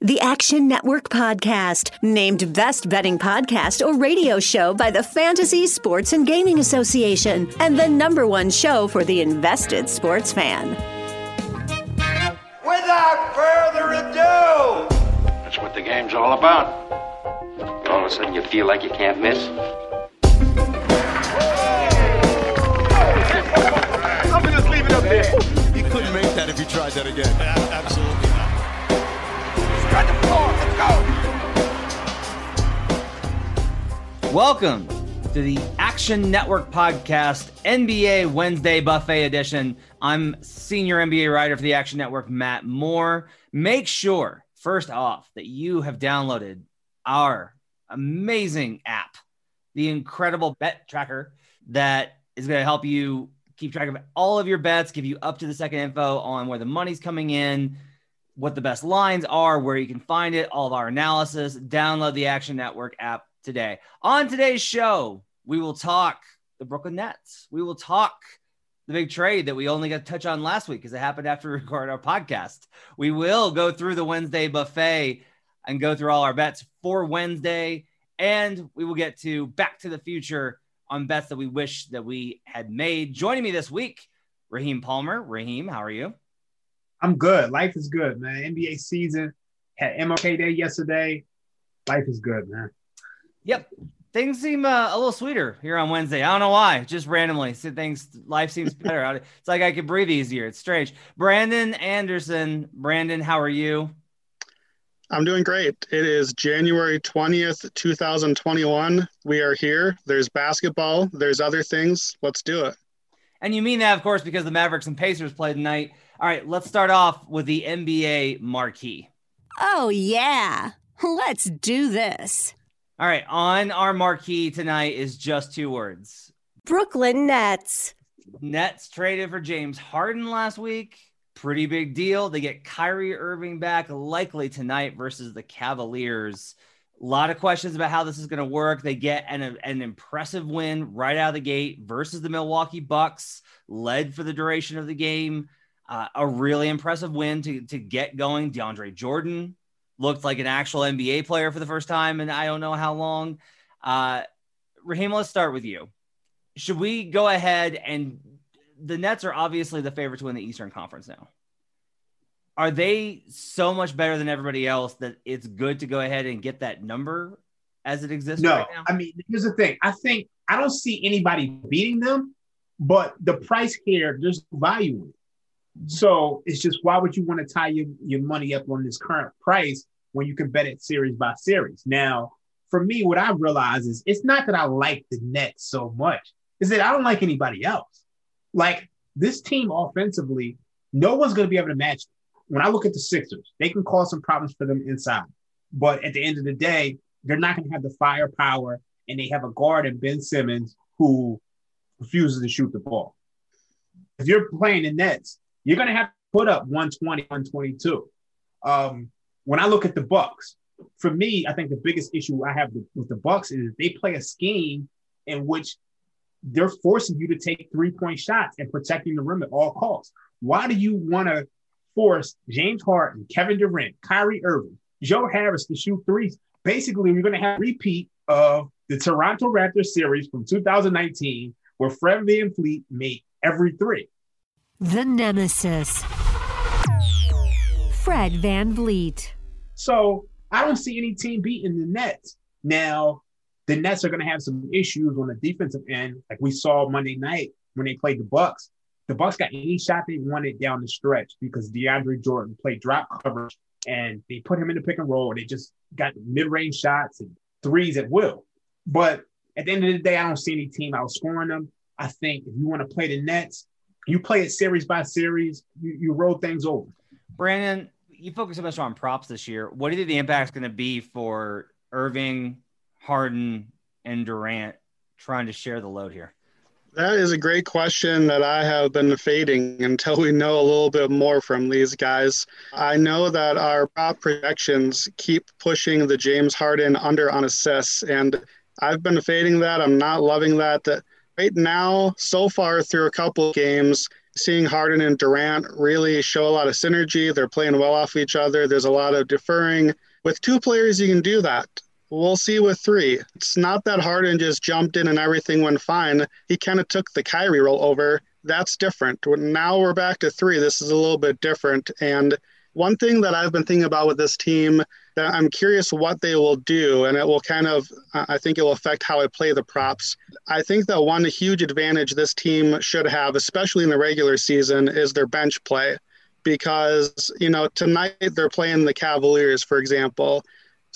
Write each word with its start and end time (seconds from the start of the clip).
The 0.00 0.20
Action 0.20 0.68
Network 0.68 1.08
Podcast, 1.08 1.90
named 2.02 2.52
Best 2.52 2.88
Betting 2.88 3.18
Podcast 3.18 3.84
or 3.84 3.96
Radio 3.96 4.38
Show 4.38 4.74
by 4.74 4.90
the 4.90 5.02
Fantasy 5.02 5.66
Sports 5.66 6.12
and 6.12 6.26
Gaming 6.26 6.58
Association, 6.58 7.48
and 7.60 7.78
the 7.78 7.88
number 7.88 8.26
one 8.26 8.50
show 8.50 8.88
for 8.88 9.04
the 9.04 9.22
invested 9.22 9.88
sports 9.88 10.34
fan. 10.34 10.68
Without 12.62 13.34
further 13.34 13.94
ado, 13.94 14.94
That's 15.44 15.56
what 15.58 15.72
the 15.74 15.80
game's 15.80 16.12
all 16.12 16.36
about. 16.36 16.66
All 17.88 18.00
of 18.00 18.04
a 18.04 18.10
sudden, 18.10 18.34
you 18.34 18.42
feel 18.42 18.66
like 18.66 18.82
you 18.82 18.90
can't 18.90 19.18
miss. 19.18 19.42
I'm 24.28 24.42
gonna 24.42 24.56
just 24.56 24.68
leave 24.68 24.84
it 24.84 24.92
up 24.92 25.04
there. 25.04 25.24
He 25.72 25.82
couldn't 25.88 26.12
make 26.12 26.34
that 26.34 26.50
if 26.50 26.58
he 26.58 26.66
tried 26.66 26.92
that 26.92 27.06
again. 27.06 27.34
Absolutely 27.72 28.25
go. 30.76 31.06
Welcome 34.30 34.86
to 35.32 35.40
the 35.40 35.58
Action 35.78 36.30
Network 36.30 36.70
Podcast, 36.70 37.50
NBA 37.62 38.30
Wednesday 38.30 38.80
Buffet 38.80 39.24
Edition. 39.24 39.78
I'm 40.02 40.36
senior 40.42 40.98
NBA 40.98 41.32
writer 41.32 41.56
for 41.56 41.62
the 41.62 41.72
Action 41.72 41.96
Network, 41.96 42.28
Matt 42.28 42.66
Moore. 42.66 43.30
Make 43.52 43.86
sure, 43.86 44.44
first 44.56 44.90
off, 44.90 45.30
that 45.34 45.46
you 45.46 45.80
have 45.80 45.98
downloaded 45.98 46.60
our 47.06 47.54
amazing 47.88 48.82
app, 48.84 49.16
the 49.74 49.88
incredible 49.88 50.56
bet 50.60 50.88
tracker 50.88 51.32
that 51.68 52.18
is 52.34 52.46
going 52.46 52.60
to 52.60 52.64
help 52.64 52.84
you 52.84 53.30
keep 53.56 53.72
track 53.72 53.88
of 53.88 53.96
all 54.14 54.38
of 54.38 54.46
your 54.46 54.58
bets, 54.58 54.92
give 54.92 55.06
you 55.06 55.16
up 55.22 55.38
to 55.38 55.46
the 55.46 55.54
second 55.54 55.78
info 55.78 56.18
on 56.18 56.48
where 56.48 56.58
the 56.58 56.66
money's 56.66 57.00
coming 57.00 57.30
in, 57.30 57.78
what 58.36 58.54
the 58.54 58.60
best 58.60 58.84
lines 58.84 59.24
are, 59.24 59.58
where 59.58 59.76
you 59.76 59.86
can 59.86 60.00
find 60.00 60.34
it, 60.34 60.48
all 60.50 60.66
of 60.66 60.72
our 60.72 60.88
analysis. 60.88 61.56
Download 61.56 62.14
the 62.14 62.26
Action 62.26 62.56
Network 62.56 62.94
app 62.98 63.24
today. 63.42 63.78
On 64.02 64.28
today's 64.28 64.62
show, 64.62 65.24
we 65.46 65.58
will 65.58 65.74
talk 65.74 66.20
the 66.58 66.66
Brooklyn 66.66 66.96
Nets. 66.96 67.48
We 67.50 67.62
will 67.62 67.74
talk 67.74 68.20
the 68.86 68.92
big 68.92 69.10
trade 69.10 69.46
that 69.46 69.56
we 69.56 69.68
only 69.68 69.88
got 69.88 70.04
to 70.04 70.12
touch 70.12 70.26
on 70.26 70.42
last 70.42 70.68
week 70.68 70.80
because 70.80 70.92
it 70.92 70.98
happened 70.98 71.26
after 71.26 71.48
we 71.52 71.54
recorded 71.54 71.90
our 71.90 71.98
podcast. 71.98 72.66
We 72.96 73.10
will 73.10 73.50
go 73.50 73.72
through 73.72 73.94
the 73.94 74.04
Wednesday 74.04 74.48
buffet 74.48 75.24
and 75.66 75.80
go 75.80 75.94
through 75.94 76.10
all 76.10 76.22
our 76.22 76.34
bets 76.34 76.64
for 76.82 77.06
Wednesday. 77.06 77.86
And 78.18 78.70
we 78.74 78.84
will 78.84 78.94
get 78.94 79.18
to 79.20 79.46
Back 79.46 79.80
to 79.80 79.88
the 79.88 79.98
Future 79.98 80.60
on 80.88 81.06
bets 81.06 81.28
that 81.28 81.36
we 81.36 81.46
wish 81.46 81.86
that 81.86 82.04
we 82.04 82.42
had 82.44 82.70
made. 82.70 83.14
Joining 83.14 83.42
me 83.42 83.50
this 83.50 83.70
week, 83.70 84.06
Raheem 84.50 84.82
Palmer. 84.82 85.22
Raheem, 85.22 85.68
how 85.68 85.82
are 85.82 85.90
you? 85.90 86.14
I'm 87.00 87.16
good. 87.16 87.50
Life 87.50 87.76
is 87.76 87.88
good, 87.88 88.20
man. 88.20 88.54
NBA 88.54 88.78
season 88.78 89.32
had 89.76 89.98
MLK 89.98 90.38
Day 90.38 90.50
yesterday. 90.50 91.24
Life 91.88 92.04
is 92.08 92.20
good, 92.20 92.48
man. 92.48 92.70
Yep. 93.44 93.68
Things 94.12 94.40
seem 94.40 94.64
uh, 94.64 94.94
a 94.94 94.96
little 94.96 95.12
sweeter 95.12 95.58
here 95.60 95.76
on 95.76 95.90
Wednesday. 95.90 96.22
I 96.22 96.32
don't 96.32 96.40
know 96.40 96.50
why. 96.50 96.84
Just 96.84 97.06
randomly, 97.06 97.52
so 97.52 97.70
things 97.70 98.08
life 98.26 98.50
seems 98.50 98.72
better. 98.74 99.04
it's 99.16 99.48
like 99.48 99.62
I 99.62 99.72
could 99.72 99.86
breathe 99.86 100.10
easier. 100.10 100.46
It's 100.46 100.58
strange. 100.58 100.94
Brandon 101.16 101.74
Anderson. 101.74 102.68
Brandon, 102.72 103.20
how 103.20 103.40
are 103.40 103.48
you? 103.48 103.90
I'm 105.10 105.24
doing 105.24 105.44
great. 105.44 105.86
It 105.92 106.04
is 106.04 106.32
January 106.32 106.98
20th, 106.98 107.72
2021. 107.74 109.06
We 109.24 109.40
are 109.40 109.54
here. 109.54 109.96
There's 110.04 110.28
basketball, 110.28 111.08
there's 111.12 111.40
other 111.40 111.62
things. 111.62 112.16
Let's 112.22 112.42
do 112.42 112.64
it. 112.64 112.76
And 113.40 113.54
you 113.54 113.62
mean 113.62 113.78
that, 113.80 113.96
of 113.96 114.02
course, 114.02 114.22
because 114.22 114.44
the 114.44 114.50
Mavericks 114.50 114.86
and 114.86 114.96
Pacers 114.96 115.32
play 115.32 115.52
tonight. 115.52 115.92
All 116.18 116.26
right, 116.26 116.48
let's 116.48 116.66
start 116.66 116.90
off 116.90 117.28
with 117.28 117.44
the 117.44 117.64
NBA 117.66 118.40
marquee. 118.40 119.10
Oh, 119.60 119.90
yeah. 119.90 120.70
Let's 121.02 121.44
do 121.44 121.90
this. 121.90 122.54
All 122.98 123.06
right, 123.06 123.24
on 123.28 123.70
our 123.70 123.92
marquee 123.92 124.50
tonight 124.50 124.94
is 124.94 125.18
just 125.18 125.54
two 125.54 125.68
words 125.68 126.32
Brooklyn 126.64 127.26
Nets. 127.26 127.92
Nets 128.40 128.88
traded 128.88 129.28
for 129.28 129.40
James 129.40 129.76
Harden 129.76 130.30
last 130.30 130.56
week. 130.56 130.98
Pretty 131.34 131.66
big 131.66 131.94
deal. 131.94 132.30
They 132.30 132.40
get 132.40 132.64
Kyrie 132.64 133.14
Irving 133.14 133.58
back 133.58 133.90
likely 133.90 134.48
tonight 134.48 134.96
versus 134.96 135.34
the 135.34 135.42
Cavaliers. 135.42 136.54
A 136.98 137.04
lot 137.04 137.28
of 137.28 137.38
questions 137.38 137.76
about 137.76 137.90
how 137.90 138.04
this 138.04 138.16
is 138.16 138.26
going 138.26 138.38
to 138.38 138.44
work. 138.46 138.80
They 138.80 138.94
get 138.94 139.26
an, 139.28 139.58
an 139.62 139.82
impressive 139.82 140.46
win 140.46 140.94
right 140.94 141.18
out 141.18 141.28
of 141.28 141.34
the 141.34 141.40
gate 141.40 141.80
versus 141.84 142.22
the 142.22 142.30
Milwaukee 142.30 142.80
Bucks, 142.80 143.42
led 143.68 144.14
for 144.14 144.22
the 144.22 144.32
duration 144.32 144.78
of 144.78 144.86
the 144.86 144.94
game. 144.94 145.50
Uh, 145.88 146.08
a 146.14 146.26
really 146.26 146.68
impressive 146.68 147.12
win 147.12 147.42
to, 147.42 147.60
to 147.62 147.78
get 147.78 148.16
going. 148.16 148.50
DeAndre 148.50 148.92
Jordan 148.92 149.54
looked 149.98 150.24
like 150.24 150.38
an 150.38 150.46
actual 150.46 150.80
NBA 150.80 151.26
player 151.26 151.52
for 151.52 151.60
the 151.60 151.66
first 151.66 151.86
time, 151.86 152.20
and 152.20 152.30
I 152.30 152.46
don't 152.46 152.60
know 152.60 152.74
how 152.74 152.94
long. 152.94 153.38
Uh, 153.82 154.22
Raheem, 154.84 155.12
let's 155.12 155.30
start 155.30 155.52
with 155.52 155.64
you. 155.64 155.88
Should 156.56 156.80
we 156.80 157.04
go 157.04 157.28
ahead 157.28 157.74
and 157.74 158.18
the 158.82 158.98
Nets 158.98 159.24
are 159.24 159.32
obviously 159.32 159.80
the 159.80 159.90
favorite 159.90 160.18
to 160.18 160.24
win 160.24 160.34
the 160.34 160.42
Eastern 160.42 160.70
Conference 160.70 161.08
now. 161.08 161.28
Are 162.56 162.70
they 162.70 163.22
so 163.28 163.74
much 163.74 163.96
better 163.96 164.16
than 164.16 164.28
everybody 164.28 164.66
else 164.66 164.94
that 164.94 165.16
it's 165.24 165.46
good 165.46 165.80
to 165.80 165.86
go 165.86 166.00
ahead 166.00 166.26
and 166.26 166.40
get 166.40 166.60
that 166.60 166.82
number 166.82 167.38
as 167.84 168.02
it 168.02 168.10
exists 168.10 168.42
No, 168.42 168.56
right 168.56 168.66
now? 168.74 168.84
I 168.88 168.94
mean, 168.94 169.12
here's 169.28 169.44
the 169.44 169.52
thing. 169.52 169.76
I 169.82 169.90
think 169.90 170.28
I 170.48 170.58
don't 170.58 170.70
see 170.70 171.04
anybody 171.04 171.48
beating 171.48 172.00
them, 172.00 172.34
but 172.80 173.14
the 173.20 173.34
price 173.34 173.78
here, 173.84 174.18
there's 174.20 174.44
value 174.52 175.02
in 175.02 175.08
it. 175.08 175.14
So 175.86 176.42
it's 176.46 176.60
just 176.60 176.78
why 176.82 176.98
would 176.98 177.16
you 177.16 177.24
want 177.24 177.46
to 177.46 177.52
tie 177.52 177.68
your, 177.68 177.86
your 178.04 178.22
money 178.22 178.54
up 178.54 178.68
on 178.68 178.84
this 178.84 178.98
current 178.98 179.32
price 179.40 179.84
when 180.12 180.26
you 180.26 180.34
can 180.34 180.50
bet 180.50 180.66
it 180.66 180.82
series 180.82 181.14
by 181.14 181.34
series? 181.36 181.82
Now, 181.86 182.32
for 182.70 182.82
me, 182.82 183.04
what 183.04 183.18
I 183.18 183.30
realize 183.32 183.86
is 183.86 184.02
it's 184.06 184.24
not 184.24 184.46
that 184.46 184.54
I 184.54 184.64
like 184.64 185.06
the 185.10 185.18
Nets 185.22 185.68
so 185.68 185.94
much, 185.96 186.32
is 186.60 186.70
that 186.70 186.80
I 186.80 186.92
don't 186.92 187.04
like 187.04 187.22
anybody 187.22 187.64
else. 187.64 188.02
Like 188.52 188.88
this 189.14 189.40
team 189.42 189.70
offensively, 189.70 190.58
no 190.92 191.14
one's 191.14 191.34
going 191.34 191.46
to 191.46 191.50
be 191.50 191.58
able 191.58 191.68
to 191.68 191.76
match. 191.76 192.04
Them. 192.04 192.12
When 192.48 192.62
I 192.64 192.68
look 192.68 192.86
at 192.86 192.92
the 192.92 193.00
Sixers, 193.00 193.52
they 193.60 193.68
can 193.68 193.84
cause 193.84 194.10
some 194.10 194.22
problems 194.22 194.54
for 194.56 194.66
them 194.66 194.84
inside. 194.86 195.24
But 195.72 196.04
at 196.04 196.12
the 196.12 196.22
end 196.22 196.38
of 196.38 196.44
the 196.44 196.52
day, 196.54 196.98
they're 197.24 197.38
not 197.38 197.56
going 197.56 197.68
to 197.68 197.72
have 197.72 197.82
the 197.82 197.94
firepower, 197.98 198.80
and 199.08 199.18
they 199.18 199.28
have 199.28 199.44
a 199.44 199.50
guard 199.50 199.86
in 199.86 199.98
Ben 199.98 200.20
Simmons 200.20 200.76
who 200.98 201.40
refuses 201.98 202.40
to 202.42 202.48
shoot 202.48 202.72
the 202.72 202.78
ball. 202.78 203.14
If 204.18 204.26
you're 204.26 204.48
playing 204.48 204.84
the 204.84 204.92
Nets, 204.92 205.38
you're 205.66 205.76
going 205.76 205.88
to 205.88 205.94
have 205.94 206.06
to 206.06 206.12
put 206.32 206.48
up 206.48 206.62
120, 206.66 207.22
122. 207.22 208.08
Um, 208.64 209.10
when 209.44 209.58
I 209.58 209.66
look 209.66 209.84
at 209.84 209.96
the 209.96 210.02
Bucks, 210.02 210.54
for 210.98 211.10
me, 211.10 211.44
I 211.48 211.54
think 211.54 211.70
the 211.70 211.80
biggest 211.82 212.14
issue 212.14 212.46
I 212.46 212.52
have 212.52 212.70
with 212.94 213.08
the 213.08 213.16
Bucks 213.16 213.50
is 213.50 213.72
they 213.76 213.90
play 213.90 214.14
a 214.14 214.22
scheme 214.22 214.88
in 215.26 215.44
which 215.44 215.76
they're 216.44 216.68
forcing 216.68 217.18
you 217.18 217.26
to 217.28 217.38
take 217.38 217.68
three 217.72 217.90
point 217.90 218.20
shots 218.20 218.56
and 218.60 218.70
protecting 218.70 219.16
the 219.16 219.22
rim 219.22 219.42
at 219.42 219.48
all 219.50 219.72
costs. 219.72 220.12
Why 220.40 220.68
do 220.68 220.74
you 220.74 220.94
want 220.94 221.28
to 221.28 221.48
force 221.96 222.36
James 222.48 222.82
Harden, 222.84 223.26
Kevin 223.28 223.58
Durant, 223.58 223.96
Kyrie 224.02 224.44
Irving, 224.44 224.78
Joe 225.02 225.28
Harris 225.28 225.66
to 225.66 225.74
shoot 225.74 226.00
threes? 226.06 226.38
Basically, 226.62 227.10
we're 227.10 227.22
going 227.22 227.34
to 227.34 227.40
have 227.40 227.58
a 227.58 227.60
repeat 227.60 228.08
of 228.28 228.70
the 228.88 228.98
Toronto 228.98 229.46
Raptors 229.46 229.86
series 229.86 230.28
from 230.28 230.44
2019, 230.46 231.56
where 231.78 231.90
Fred 231.90 232.20
VanVleet 232.20 232.84
made 232.88 233.22
every 233.42 233.72
three. 233.72 234.08
The 234.80 235.06
Nemesis. 235.06 236.02
Fred 237.92 238.32
VanVleet. 238.32 239.30
So 239.74 240.26
I 240.50 240.66
don't 240.66 240.76
see 240.76 240.98
any 240.98 241.14
team 241.14 241.40
beating 241.40 241.78
the 241.80 241.86
Nets. 241.86 242.36
Now, 242.62 243.22
the 243.66 243.76
Nets 243.76 244.04
are 244.04 244.10
going 244.10 244.20
to 244.20 244.26
have 244.26 244.42
some 244.42 244.68
issues 244.74 245.16
on 245.16 245.28
the 245.28 245.34
defensive 245.34 245.80
end, 245.88 246.22
like 246.28 246.38
we 246.42 246.50
saw 246.50 246.90
Monday 246.90 247.16
night 247.16 247.52
when 247.74 247.86
they 247.86 247.94
played 247.94 248.20
the 248.20 248.24
Bucks. 248.24 248.70
The 249.08 249.14
Bucks 249.14 249.36
got 249.36 249.48
any 249.48 249.78
shot 249.78 250.04
they 250.06 250.18
wanted 250.18 250.60
down 250.60 250.82
the 250.82 250.88
stretch 250.88 251.32
because 251.40 251.70
DeAndre 251.72 252.22
Jordan 252.22 252.54
played 252.60 252.80
drop 252.80 253.08
coverage 253.22 253.56
and 253.86 254.22
they 254.28 254.40
put 254.40 254.58
him 254.58 254.68
in 254.68 254.76
the 254.76 254.82
pick 254.82 254.98
and 254.98 255.08
roll. 255.08 255.34
They 255.34 255.44
just 255.44 255.72
got 255.94 256.12
mid-range 256.22 256.74
shots 256.74 257.20
and 257.20 257.30
threes 257.62 257.96
at 257.96 258.10
will. 258.10 258.44
But 258.86 259.22
at 259.56 259.64
the 259.64 259.72
end 259.72 259.86
of 259.86 259.92
the 259.94 260.00
day, 260.00 260.18
I 260.18 260.24
don't 260.24 260.36
see 260.36 260.52
any 260.52 260.66
team 260.66 260.92
outscoring 260.92 261.48
them. 261.48 261.72
I 261.98 262.08
think 262.08 262.44
if 262.46 262.52
you 262.54 262.68
want 262.68 262.86
to 262.86 262.94
play 262.94 263.08
the 263.08 263.22
Nets, 263.22 263.66
you 264.06 264.20
play 264.20 264.42
it 264.42 264.50
series 264.50 264.84
by 264.84 265.02
series. 265.02 265.64
You, 265.80 265.96
you 265.98 266.12
roll 266.12 266.38
things 266.38 266.64
over. 266.64 266.86
Brandon, 267.36 267.90
you 268.08 268.32
focus 268.32 268.56
so 268.56 268.62
much 268.62 268.78
on 268.78 268.94
props 268.94 269.28
this 269.28 269.46
year. 269.46 269.68
What 269.68 269.90
do 269.90 269.96
you 269.96 270.00
think 270.00 270.08
the 270.08 270.18
impact 270.18 270.50
is 270.50 270.50
going 270.52 270.62
to 270.62 270.68
be 270.68 271.00
for 271.00 271.68
Irving, 271.92 272.58
Harden, 273.00 273.72
and 274.04 274.24
Durant 274.24 274.76
trying 275.18 275.46
to 275.46 275.52
share 275.52 275.80
the 275.80 275.88
load 275.88 276.12
here? 276.12 276.32
That 276.94 277.14
is 277.14 277.32
a 277.32 277.36
great 277.36 277.66
question 277.66 278.26
that 278.28 278.42
I 278.42 278.64
have 278.64 278.90
been 278.90 279.14
fading 279.18 279.84
until 279.84 280.16
we 280.16 280.32
know 280.32 280.58
a 280.58 280.62
little 280.62 280.90
bit 280.90 281.10
more 281.10 281.42
from 281.42 281.68
these 281.68 281.94
guys. 281.94 282.46
I 282.72 282.96
know 282.96 283.28
that 283.28 283.58
our 283.58 283.86
prop 283.88 284.18
projections 284.18 285.06
keep 285.18 285.44
pushing 285.58 286.06
the 286.06 286.16
James 286.16 286.54
Harden 286.54 286.96
under 286.96 287.30
on 287.30 287.44
assists, 287.44 288.02
and 288.02 288.42
I've 288.80 289.02
been 289.02 289.20
fading 289.20 289.60
that. 289.60 289.82
I'm 289.82 289.98
not 289.98 290.22
loving 290.22 290.56
that. 290.56 290.84
That 290.84 291.02
right 291.38 291.54
now, 291.54 292.14
so 292.16 292.48
far 292.48 292.82
through 292.82 293.06
a 293.06 293.10
couple 293.10 293.50
of 293.50 293.54
games, 293.54 294.08
seeing 294.36 294.64
Harden 294.64 295.00
and 295.00 295.18
Durant 295.18 295.66
really 295.76 296.22
show 296.22 296.46
a 296.46 296.50
lot 296.50 296.68
of 296.68 296.74
synergy. 296.74 297.34
They're 297.34 297.48
playing 297.48 297.78
well 297.78 297.94
off 297.94 298.16
each 298.16 298.36
other. 298.36 298.66
There's 298.66 298.84
a 298.84 298.90
lot 298.90 299.14
of 299.14 299.28
deferring. 299.28 299.94
With 300.24 300.40
two 300.40 300.60
players, 300.60 301.00
you 301.00 301.08
can 301.08 301.22
do 301.22 301.42
that. 301.42 301.68
We'll 302.10 302.36
see 302.36 302.60
with 302.60 302.78
three. 302.80 303.20
It's 303.34 303.56
not 303.56 303.84
that 303.84 304.00
Harden 304.00 304.38
just 304.38 304.62
jumped 304.62 304.96
in 304.96 305.08
and 305.08 305.18
everything 305.18 305.62
went 305.62 305.80
fine. 305.80 306.26
He 306.48 306.56
kind 306.56 306.78
of 306.78 306.88
took 306.88 307.12
the 307.12 307.22
Kyrie 307.22 307.60
role 307.60 307.82
over. 307.82 308.20
That's 308.44 308.76
different. 308.76 309.26
Now 309.26 309.78
we're 309.78 309.92
back 309.92 310.20
to 310.20 310.30
three. 310.30 310.58
This 310.58 310.80
is 310.80 310.90
a 310.90 310.96
little 310.96 311.18
bit 311.18 311.40
different. 311.40 311.90
And 312.00 312.36
one 312.74 312.96
thing 312.96 313.20
that 313.22 313.34
I've 313.34 313.52
been 313.52 313.64
thinking 313.64 313.84
about 313.84 314.06
with 314.06 314.18
this 314.18 314.36
team 314.36 314.82
that 315.16 315.34
I'm 315.34 315.50
curious 315.50 315.92
what 315.92 316.20
they 316.20 316.36
will 316.36 316.56
do, 316.56 317.06
and 317.06 317.16
it 317.16 317.26
will 317.26 317.40
kind 317.40 317.66
of, 317.66 317.88
I 318.14 318.38
think 318.38 318.58
it 318.58 318.62
will 318.62 318.72
affect 318.72 319.02
how 319.02 319.20
I 319.20 319.26
play 319.26 319.52
the 319.52 319.64
props. 319.64 320.16
I 320.46 320.62
think 320.62 320.86
that 320.86 321.02
one 321.02 321.24
huge 321.24 321.62
advantage 321.62 322.14
this 322.14 322.34
team 322.34 322.80
should 322.80 323.06
have, 323.06 323.34
especially 323.34 323.84
in 323.84 323.90
the 323.90 323.98
regular 323.98 324.36
season, 324.36 324.88
is 324.88 325.12
their 325.12 325.26
bench 325.26 325.62
play. 325.64 325.96
Because, 326.42 327.32
you 327.40 327.50
know, 327.50 327.66
tonight 327.74 328.14
they're 328.20 328.48
playing 328.48 328.84
the 328.84 328.94
Cavaliers, 328.94 329.64
for 329.64 329.78
example 329.78 330.44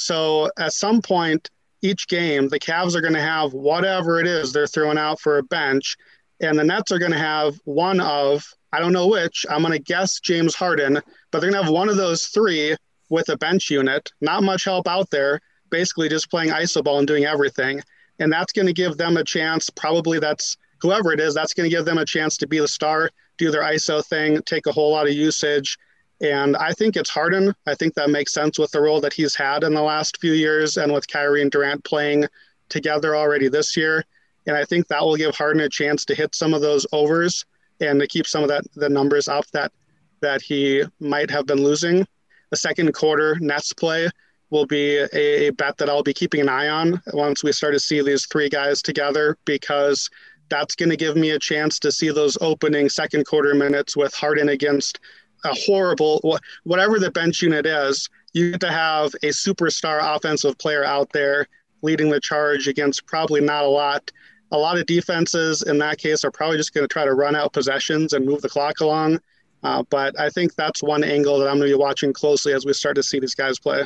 so 0.00 0.50
at 0.58 0.72
some 0.72 1.02
point 1.02 1.50
each 1.82 2.08
game, 2.08 2.49
the 2.49 2.58
Cavs 2.58 2.96
are 2.96 3.02
going 3.02 3.14
to 3.14 3.20
have 3.20 3.52
whatever 3.52 4.19
it 4.19 4.26
is 4.26 4.50
they're 4.50 4.67
throwing 4.67 4.96
out 4.96 5.20
for 5.20 5.37
a 5.37 5.43
bench, 5.43 5.96
and 6.40 6.58
the 6.58 6.64
Nets 6.64 6.90
are 6.90 6.99
going 6.99 7.12
to 7.12 7.19
have 7.19 7.61
one 7.64 8.00
of 8.00 8.44
I 8.72 8.78
don't 8.78 8.93
know 8.93 9.08
which. 9.08 9.44
I'm 9.50 9.62
going 9.62 9.72
to 9.72 9.78
guess 9.78 10.20
James 10.20 10.55
Harden, 10.55 11.00
but 11.31 11.40
they're 11.40 11.50
going 11.50 11.61
to 11.61 11.64
have 11.64 11.72
one 11.72 11.88
of 11.88 11.96
those 11.96 12.28
three 12.28 12.76
with 13.11 13.29
a 13.29 13.37
bench 13.37 13.71
unit. 13.71 14.11
Not 14.21 14.43
much 14.43 14.65
help 14.65 14.89
out 14.89 15.11
there. 15.11 15.41
Basically, 15.69 16.09
just 16.09 16.31
playing 16.31 16.51
iso 16.51 16.83
ball 16.83 16.99
and 16.99 17.07
doing 17.07 17.27
everything, 17.27 17.83
and 18.19 18.33
that's 18.33 18.53
going 18.53 18.67
to 18.67 18.73
give 18.73 18.97
them 18.97 19.17
a 19.17 19.25
chance. 19.25 19.71
Probably 19.71 20.19
that's 20.19 20.57
whoever 20.81 21.12
it 21.12 21.21
is. 21.21 21.35
That's 21.35 21.55
going 21.55 21.69
to 21.69 21.77
give 21.77 21.85
them 21.85 21.99
a 21.99 22.05
chance 22.05 22.37
to 22.39 22.47
be 22.49 22.59
the 22.59 22.67
star, 22.67 23.11
do 23.37 23.51
their 23.51 23.62
iso 23.62 24.05
thing, 24.05 24.41
take 24.43 24.67
a 24.67 24.73
whole 24.73 24.93
lot 24.93 25.07
of 25.07 25.12
usage 25.12 25.79
and 26.21 26.57
I 26.57 26.73
think 26.73 26.97
it's 26.97 27.09
Harden. 27.09 27.55
I 27.67 27.75
think 27.75 27.95
that 27.95 28.11
makes 28.11 28.33
sense 28.33 28.59
with 28.59 28.71
the 28.73 28.81
role 28.81 29.01
that 29.01 29.13
he's 29.13 29.35
had 29.35 29.65
in 29.65 29.73
the 29.73 29.83
last 29.83 30.19
few 30.21 30.33
years 30.33 30.77
and 30.77 30.93
with 30.93 31.09
Kyrie 31.09 31.43
and 31.43 31.51
Durant 31.51 31.83
playing 31.85 32.27
together 32.69 33.17
already 33.17 33.49
this 33.49 33.77
year. 33.77 34.05
And 34.47 34.56
I 34.56 34.65
think 34.65 34.87
that 34.89 35.03
will 35.03 35.17
give 35.17 35.35
Harden 35.35 35.63
a 35.63 35.69
chance 35.69 36.05
to 36.06 36.15
hit 36.15 36.35
some 36.35 36.53
of 36.53 36.61
those 36.61 36.87
overs 36.93 37.47
and 37.81 37.99
to 38.01 38.06
keep 38.06 38.27
some 38.27 38.43
of 38.43 38.49
that 38.49 38.65
the 38.75 38.89
numbers 38.89 39.29
up 39.29 39.47
that 39.53 39.73
that 40.21 40.43
he 40.43 40.85
might 41.01 41.31
have 41.31 41.47
been 41.47 41.63
losing. 41.63 42.06
The 42.50 42.56
second 42.56 42.93
quarter 42.93 43.37
Nets 43.41 43.73
play 43.73 44.08
will 44.50 44.67
be 44.67 44.99
a, 44.99 45.47
a 45.47 45.50
bet 45.50 45.76
that 45.79 45.88
I'll 45.88 46.02
be 46.02 46.12
keeping 46.12 46.41
an 46.41 46.49
eye 46.49 46.69
on 46.69 47.00
once 47.12 47.44
we 47.44 47.52
start 47.52 47.75
to 47.75 47.81
see 47.81 48.02
these 48.02 48.26
three 48.26 48.49
guys 48.49 48.82
together 48.82 49.38
because 49.44 50.11
that's 50.49 50.75
going 50.75 50.91
to 50.91 50.97
give 50.97 51.17
me 51.17 51.31
a 51.31 51.38
chance 51.38 51.79
to 51.79 51.93
see 51.93 52.11
those 52.11 52.37
opening 52.41 52.88
second 52.88 53.25
quarter 53.25 53.55
minutes 53.55 53.97
with 53.97 54.12
Harden 54.14 54.49
against 54.49 54.99
a 55.44 55.55
horrible 55.55 56.38
whatever 56.64 56.99
the 56.99 57.11
bench 57.11 57.41
unit 57.41 57.64
is 57.64 58.11
you 58.35 58.50
get 58.50 58.61
to 58.61 58.70
have 58.70 59.14
a 59.23 59.29
superstar 59.29 59.99
offensive 60.17 60.58
player 60.58 60.85
out 60.85 61.11
there 61.12 61.46
leading 61.82 62.11
the 62.11 62.20
charge 62.20 62.69
against 62.69 63.06
probably 63.06 63.41
not 63.41 63.64
a 63.64 63.69
lot. 63.69 64.11
A 64.53 64.58
lot 64.58 64.79
of 64.79 64.87
defenses 64.87 65.62
in 65.62 65.79
that 65.79 65.99
case 65.99 66.25
are 66.25 66.31
probably 66.31 66.56
just 66.56 66.75
going 66.75 66.87
to 66.87 66.93
try 66.93 67.05
to 67.05 67.14
run 67.14 67.37
out 67.37 67.53
possessions 67.53 68.12
and 68.12 68.26
move 68.26 68.43
the 68.43 68.49
clock 68.49 68.81
along 68.81 69.20
uh, 69.62 69.83
but 69.91 70.19
i 70.19 70.29
think 70.31 70.55
that's 70.55 70.83
one 70.83 71.05
angle 71.05 71.39
that 71.39 71.49
i'm 71.49 71.59
going 71.59 71.71
to 71.71 71.77
be 71.77 71.81
watching 71.81 72.12
closely 72.12 72.53
as 72.53 72.65
we 72.65 72.73
start 72.73 72.95
to 72.95 73.03
see 73.03 73.19
these 73.21 73.35
guys 73.35 73.59
play 73.59 73.83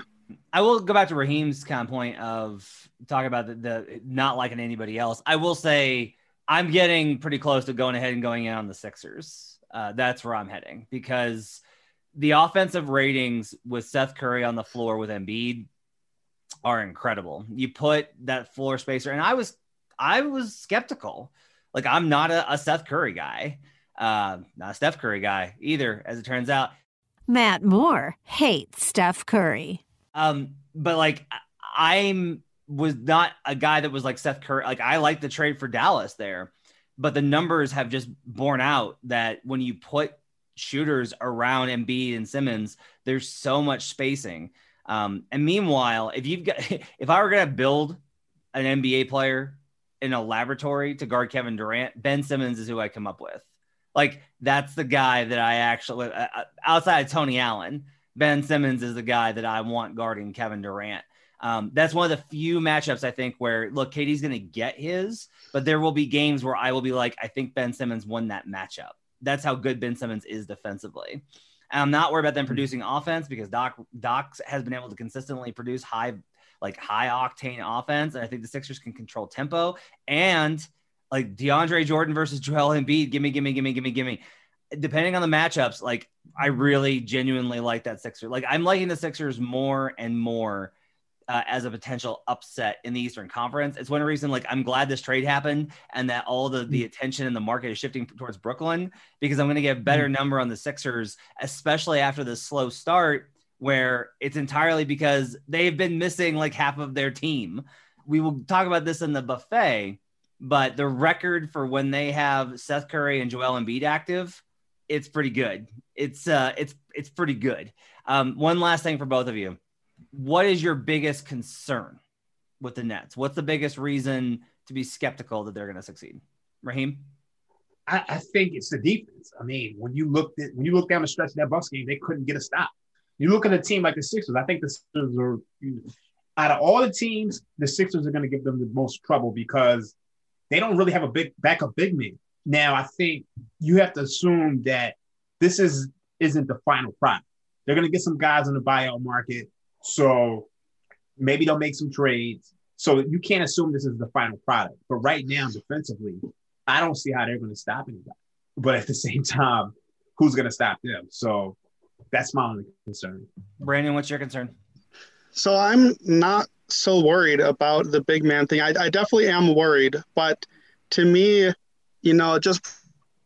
i 0.52 0.60
will 0.60 0.80
go 0.80 0.94
back 0.94 1.08
to 1.08 1.14
raheem's 1.14 1.64
kind 1.64 1.82
of 1.82 1.88
point 1.88 2.18
of 2.18 2.88
talking 3.06 3.26
about 3.26 3.46
the, 3.46 3.54
the 3.54 4.00
not 4.04 4.36
liking 4.36 4.60
anybody 4.60 4.98
else 4.98 5.22
i 5.26 5.36
will 5.36 5.54
say 5.54 6.14
i'm 6.48 6.70
getting 6.70 7.18
pretty 7.18 7.38
close 7.38 7.64
to 7.64 7.72
going 7.72 7.94
ahead 7.94 8.12
and 8.12 8.22
going 8.22 8.44
in 8.44 8.54
on 8.54 8.66
the 8.68 8.74
sixers 8.74 9.54
uh, 9.74 9.90
that's 9.92 10.24
where 10.24 10.36
I'm 10.36 10.48
heading 10.48 10.86
because 10.88 11.60
the 12.14 12.30
offensive 12.30 12.88
ratings 12.88 13.56
with 13.66 13.84
Seth 13.84 14.14
Curry 14.14 14.44
on 14.44 14.54
the 14.54 14.62
floor 14.62 14.96
with 14.98 15.10
Embiid 15.10 15.66
are 16.62 16.80
incredible. 16.80 17.44
You 17.52 17.70
put 17.70 18.06
that 18.22 18.54
floor 18.54 18.78
spacer, 18.78 19.10
and 19.10 19.20
I 19.20 19.34
was 19.34 19.56
I 19.98 20.20
was 20.20 20.56
skeptical. 20.56 21.32
Like 21.74 21.86
I'm 21.86 22.08
not 22.08 22.30
a, 22.30 22.52
a 22.52 22.56
Seth 22.56 22.86
Curry 22.86 23.14
guy, 23.14 23.58
uh, 23.98 24.38
not 24.56 24.70
a 24.70 24.74
Steph 24.74 24.98
Curry 24.98 25.20
guy 25.20 25.54
either, 25.60 26.02
as 26.04 26.18
it 26.18 26.24
turns 26.24 26.50
out. 26.50 26.70
Matt 27.26 27.62
Moore 27.62 28.16
hates 28.22 28.84
Steph 28.84 29.24
Curry. 29.24 29.84
Um, 30.14 30.56
but 30.74 30.96
like 30.96 31.26
I'm 31.76 32.42
was 32.66 32.94
not 32.94 33.32
a 33.44 33.54
guy 33.54 33.80
that 33.80 33.92
was 33.92 34.04
like 34.04 34.18
Seth 34.18 34.40
Curry. 34.40 34.64
Like 34.64 34.80
I 34.80 34.98
like 34.98 35.20
the 35.20 35.28
trade 35.28 35.58
for 35.58 35.68
Dallas 35.68 36.14
there 36.14 36.52
but 36.98 37.14
the 37.14 37.22
numbers 37.22 37.72
have 37.72 37.88
just 37.88 38.08
borne 38.24 38.60
out 38.60 38.98
that 39.04 39.40
when 39.44 39.60
you 39.60 39.74
put 39.74 40.12
shooters 40.54 41.12
around 41.20 41.68
Embiid 41.68 42.16
and 42.16 42.28
Simmons, 42.28 42.76
there's 43.04 43.28
so 43.28 43.62
much 43.62 43.86
spacing. 43.86 44.50
Um, 44.86 45.24
and 45.32 45.44
meanwhile, 45.44 46.12
if 46.14 46.26
you've 46.26 46.44
got, 46.44 46.56
if 46.98 47.10
I 47.10 47.22
were 47.22 47.30
going 47.30 47.48
to 47.48 47.52
build 47.52 47.96
an 48.52 48.82
NBA 48.82 49.08
player 49.08 49.58
in 50.00 50.12
a 50.12 50.22
laboratory 50.22 50.94
to 50.96 51.06
guard 51.06 51.30
Kevin 51.30 51.56
Durant, 51.56 52.00
Ben 52.00 52.22
Simmons 52.22 52.58
is 52.58 52.68
who 52.68 52.78
I 52.78 52.88
come 52.88 53.06
up 53.06 53.20
with. 53.20 53.42
Like 53.94 54.22
that's 54.40 54.74
the 54.74 54.84
guy 54.84 55.24
that 55.24 55.38
I 55.38 55.56
actually, 55.56 56.08
uh, 56.08 56.28
uh 56.34 56.44
outside 56.64 57.06
of 57.06 57.10
Tony 57.10 57.38
Allen, 57.38 57.84
Ben 58.16 58.42
Simmons 58.42 58.82
is 58.82 58.94
the 58.94 59.02
guy 59.02 59.32
that 59.32 59.44
I 59.44 59.60
want 59.62 59.96
guarding 59.96 60.32
Kevin 60.32 60.62
Durant. 60.62 61.04
Um, 61.40 61.70
that's 61.74 61.92
one 61.92 62.10
of 62.10 62.16
the 62.16 62.24
few 62.30 62.60
matchups 62.60 63.04
I 63.04 63.10
think 63.10 63.34
where 63.38 63.70
look, 63.70 63.92
KD's 63.92 64.20
going 64.20 64.32
to 64.32 64.38
get 64.38 64.78
his, 64.78 65.28
but 65.52 65.64
there 65.64 65.80
will 65.80 65.92
be 65.92 66.06
games 66.06 66.42
where 66.44 66.56
I 66.56 66.72
will 66.72 66.80
be 66.80 66.92
like, 66.92 67.16
I 67.20 67.28
think 67.28 67.54
Ben 67.54 67.72
Simmons 67.72 68.06
won 68.06 68.28
that 68.28 68.46
matchup. 68.46 68.92
That's 69.20 69.44
how 69.44 69.54
good 69.54 69.80
Ben 69.80 69.96
Simmons 69.96 70.24
is 70.24 70.46
defensively. 70.46 71.22
And 71.70 71.82
I'm 71.82 71.90
not 71.90 72.12
worried 72.12 72.24
about 72.24 72.34
them 72.34 72.46
producing 72.46 72.82
offense 72.82 73.26
because 73.28 73.48
Doc 73.48 73.74
Doc 73.98 74.36
has 74.46 74.62
been 74.62 74.74
able 74.74 74.90
to 74.90 74.96
consistently 74.96 75.52
produce 75.52 75.82
high 75.82 76.14
like 76.62 76.78
high 76.78 77.08
octane 77.08 77.60
offense, 77.62 78.14
and 78.14 78.24
I 78.24 78.26
think 78.26 78.42
the 78.42 78.48
Sixers 78.48 78.78
can 78.78 78.92
control 78.92 79.26
tempo 79.26 79.76
and 80.08 80.66
like 81.10 81.36
DeAndre 81.36 81.84
Jordan 81.84 82.14
versus 82.14 82.40
Joel 82.40 82.70
Embiid. 82.70 83.10
Gimme, 83.10 83.30
gimme, 83.30 83.52
gimme, 83.52 83.72
gimme, 83.72 83.90
gimme. 83.90 84.20
Depending 84.78 85.14
on 85.14 85.22
the 85.22 85.28
matchups, 85.28 85.82
like 85.82 86.08
I 86.38 86.46
really 86.46 87.00
genuinely 87.00 87.60
like 87.60 87.84
that 87.84 88.00
Sixer. 88.00 88.28
Like 88.28 88.44
I'm 88.48 88.64
liking 88.64 88.88
the 88.88 88.96
Sixers 88.96 89.38
more 89.38 89.92
and 89.98 90.18
more 90.18 90.72
uh, 91.28 91.42
as 91.46 91.64
a 91.64 91.70
potential 91.70 92.22
upset 92.26 92.78
in 92.84 92.92
the 92.92 93.00
Eastern 93.00 93.28
Conference. 93.28 93.76
It's 93.76 93.90
one 93.90 94.02
reason, 94.02 94.30
like, 94.30 94.44
I'm 94.48 94.62
glad 94.62 94.88
this 94.88 95.00
trade 95.00 95.24
happened 95.24 95.72
and 95.92 96.10
that 96.10 96.24
all 96.26 96.48
the, 96.48 96.64
the 96.64 96.82
mm. 96.82 96.86
attention 96.86 97.26
in 97.26 97.32
the 97.32 97.40
market 97.40 97.70
is 97.70 97.78
shifting 97.78 98.06
towards 98.06 98.36
Brooklyn 98.36 98.92
because 99.20 99.38
I'm 99.38 99.46
going 99.46 99.56
to 99.56 99.62
get 99.62 99.78
a 99.78 99.80
better 99.80 100.06
mm. 100.06 100.18
number 100.18 100.38
on 100.38 100.48
the 100.48 100.56
Sixers, 100.56 101.16
especially 101.40 102.00
after 102.00 102.24
the 102.24 102.36
slow 102.36 102.68
start 102.68 103.30
where 103.58 104.10
it's 104.20 104.36
entirely 104.36 104.84
because 104.84 105.36
they've 105.48 105.76
been 105.76 105.98
missing 105.98 106.34
like 106.34 106.52
half 106.52 106.78
of 106.78 106.94
their 106.94 107.10
team. 107.10 107.62
We 108.06 108.20
will 108.20 108.40
talk 108.46 108.66
about 108.66 108.84
this 108.84 109.00
in 109.00 109.12
the 109.12 109.22
buffet, 109.22 109.98
but 110.44 110.76
the 110.76 110.86
record 110.86 111.50
for 111.52 111.66
when 111.66 111.90
they 111.90 112.12
have 112.12 112.60
Seth 112.60 112.88
Curry 112.88 113.20
and 113.20 113.30
Joel 113.30 113.58
Embiid 113.60 113.82
active, 113.82 114.42
it's 114.88 115.08
pretty 115.08 115.30
good. 115.30 115.68
It's 115.94 116.28
uh, 116.28 116.52
it's 116.56 116.74
it's 116.94 117.08
pretty 117.08 117.34
good. 117.34 117.72
Um, 118.06 118.36
one 118.36 118.60
last 118.60 118.82
thing 118.82 118.98
for 118.98 119.06
both 119.06 119.28
of 119.28 119.36
you 119.36 119.58
what 120.10 120.46
is 120.46 120.62
your 120.62 120.74
biggest 120.74 121.26
concern 121.26 121.98
with 122.60 122.74
the 122.74 122.84
Nets? 122.84 123.16
What's 123.16 123.36
the 123.36 123.42
biggest 123.42 123.78
reason 123.78 124.40
to 124.66 124.74
be 124.74 124.84
skeptical 124.84 125.44
that 125.44 125.54
they're 125.54 125.66
going 125.66 125.76
to 125.76 125.82
succeed? 125.82 126.20
Raheem? 126.62 126.98
I, 127.86 128.02
I, 128.08 128.18
think 128.18 128.54
it's 128.54 128.70
the 128.70 128.78
defense. 128.78 129.32
I 129.38 129.44
mean, 129.44 129.76
when 129.78 129.94
you 129.94 130.10
looked 130.10 130.40
at 130.40 130.54
when 130.54 130.64
you 130.64 130.72
look 130.72 130.88
down 130.88 131.02
the 131.02 131.08
stretch 131.08 131.30
of 131.30 131.36
that 131.36 131.50
Bucks 131.50 131.68
game, 131.68 131.86
they 131.86 131.96
couldn't 131.96 132.24
get 132.24 132.36
a 132.36 132.40
stop. 132.40 132.70
You 133.18 133.28
look 133.28 133.44
at 133.44 133.52
a 133.52 133.60
team 133.60 133.82
like 133.82 133.94
the 133.94 134.02
Sixers. 134.02 134.34
I 134.36 134.42
think 134.44 134.62
the 134.62 134.70
Sixers 134.70 135.18
are 135.18 135.38
out 136.36 136.50
of 136.50 136.60
all 136.60 136.80
the 136.80 136.90
teams, 136.90 137.42
the 137.58 137.68
Sixers 137.68 138.06
are 138.06 138.10
going 138.10 138.22
to 138.22 138.28
give 138.28 138.42
them 138.42 138.58
the 138.58 138.70
most 138.72 139.02
trouble 139.04 139.30
because 139.30 139.94
they 140.50 140.60
don't 140.60 140.76
really 140.76 140.92
have 140.92 141.02
a 141.02 141.08
big 141.08 141.32
backup 141.38 141.74
big 141.76 141.96
man. 141.96 142.18
Now, 142.46 142.74
I 142.74 142.82
think 142.82 143.24
you 143.58 143.78
have 143.78 143.92
to 143.94 144.00
assume 144.00 144.62
that 144.64 144.94
this 145.40 145.58
is 145.58 145.88
isn't 146.20 146.46
the 146.46 146.58
final 146.64 146.92
product. 146.92 147.26
They're 147.66 147.74
going 147.74 147.86
to 147.86 147.90
get 147.90 148.02
some 148.02 148.18
guys 148.18 148.48
in 148.48 148.54
the 148.54 148.60
buyout 148.60 149.02
market, 149.02 149.48
so 149.82 150.48
maybe 151.18 151.44
they'll 151.44 151.58
make 151.58 151.74
some 151.74 151.90
trades. 151.90 152.52
So 152.76 152.98
you 152.98 153.18
can't 153.18 153.42
assume 153.42 153.72
this 153.72 153.86
is 153.86 153.98
the 153.98 154.08
final 154.08 154.36
product. 154.38 154.76
But 154.88 154.96
right 154.96 155.24
now, 155.26 155.48
defensively, 155.48 156.16
I 156.66 156.80
don't 156.80 156.96
see 156.96 157.12
how 157.12 157.24
they're 157.24 157.38
going 157.38 157.52
to 157.52 157.56
stop 157.56 157.86
anybody. 157.88 158.16
But 158.56 158.74
at 158.74 158.86
the 158.86 158.94
same 158.94 159.22
time, 159.22 159.72
who's 160.18 160.34
going 160.34 160.46
to 160.46 160.52
stop 160.52 160.78
them? 160.82 161.06
So 161.10 161.56
that's 162.10 162.34
my 162.34 162.44
only 162.44 162.64
concern. 162.84 163.26
Brandon, 163.60 163.94
what's 163.94 164.10
your 164.10 164.18
concern? 164.18 164.54
So 165.30 165.56
I'm 165.56 165.96
not 166.02 166.46
so 166.68 167.04
worried 167.04 167.40
about 167.40 167.90
the 167.90 168.00
big 168.00 168.24
man 168.24 168.46
thing. 168.46 168.60
I, 168.60 168.68
I 168.78 168.90
definitely 168.90 169.28
am 169.28 169.54
worried, 169.54 169.96
but 170.14 170.46
to 170.90 171.04
me, 171.04 171.52
you 172.02 172.14
know, 172.14 172.38
just 172.38 172.66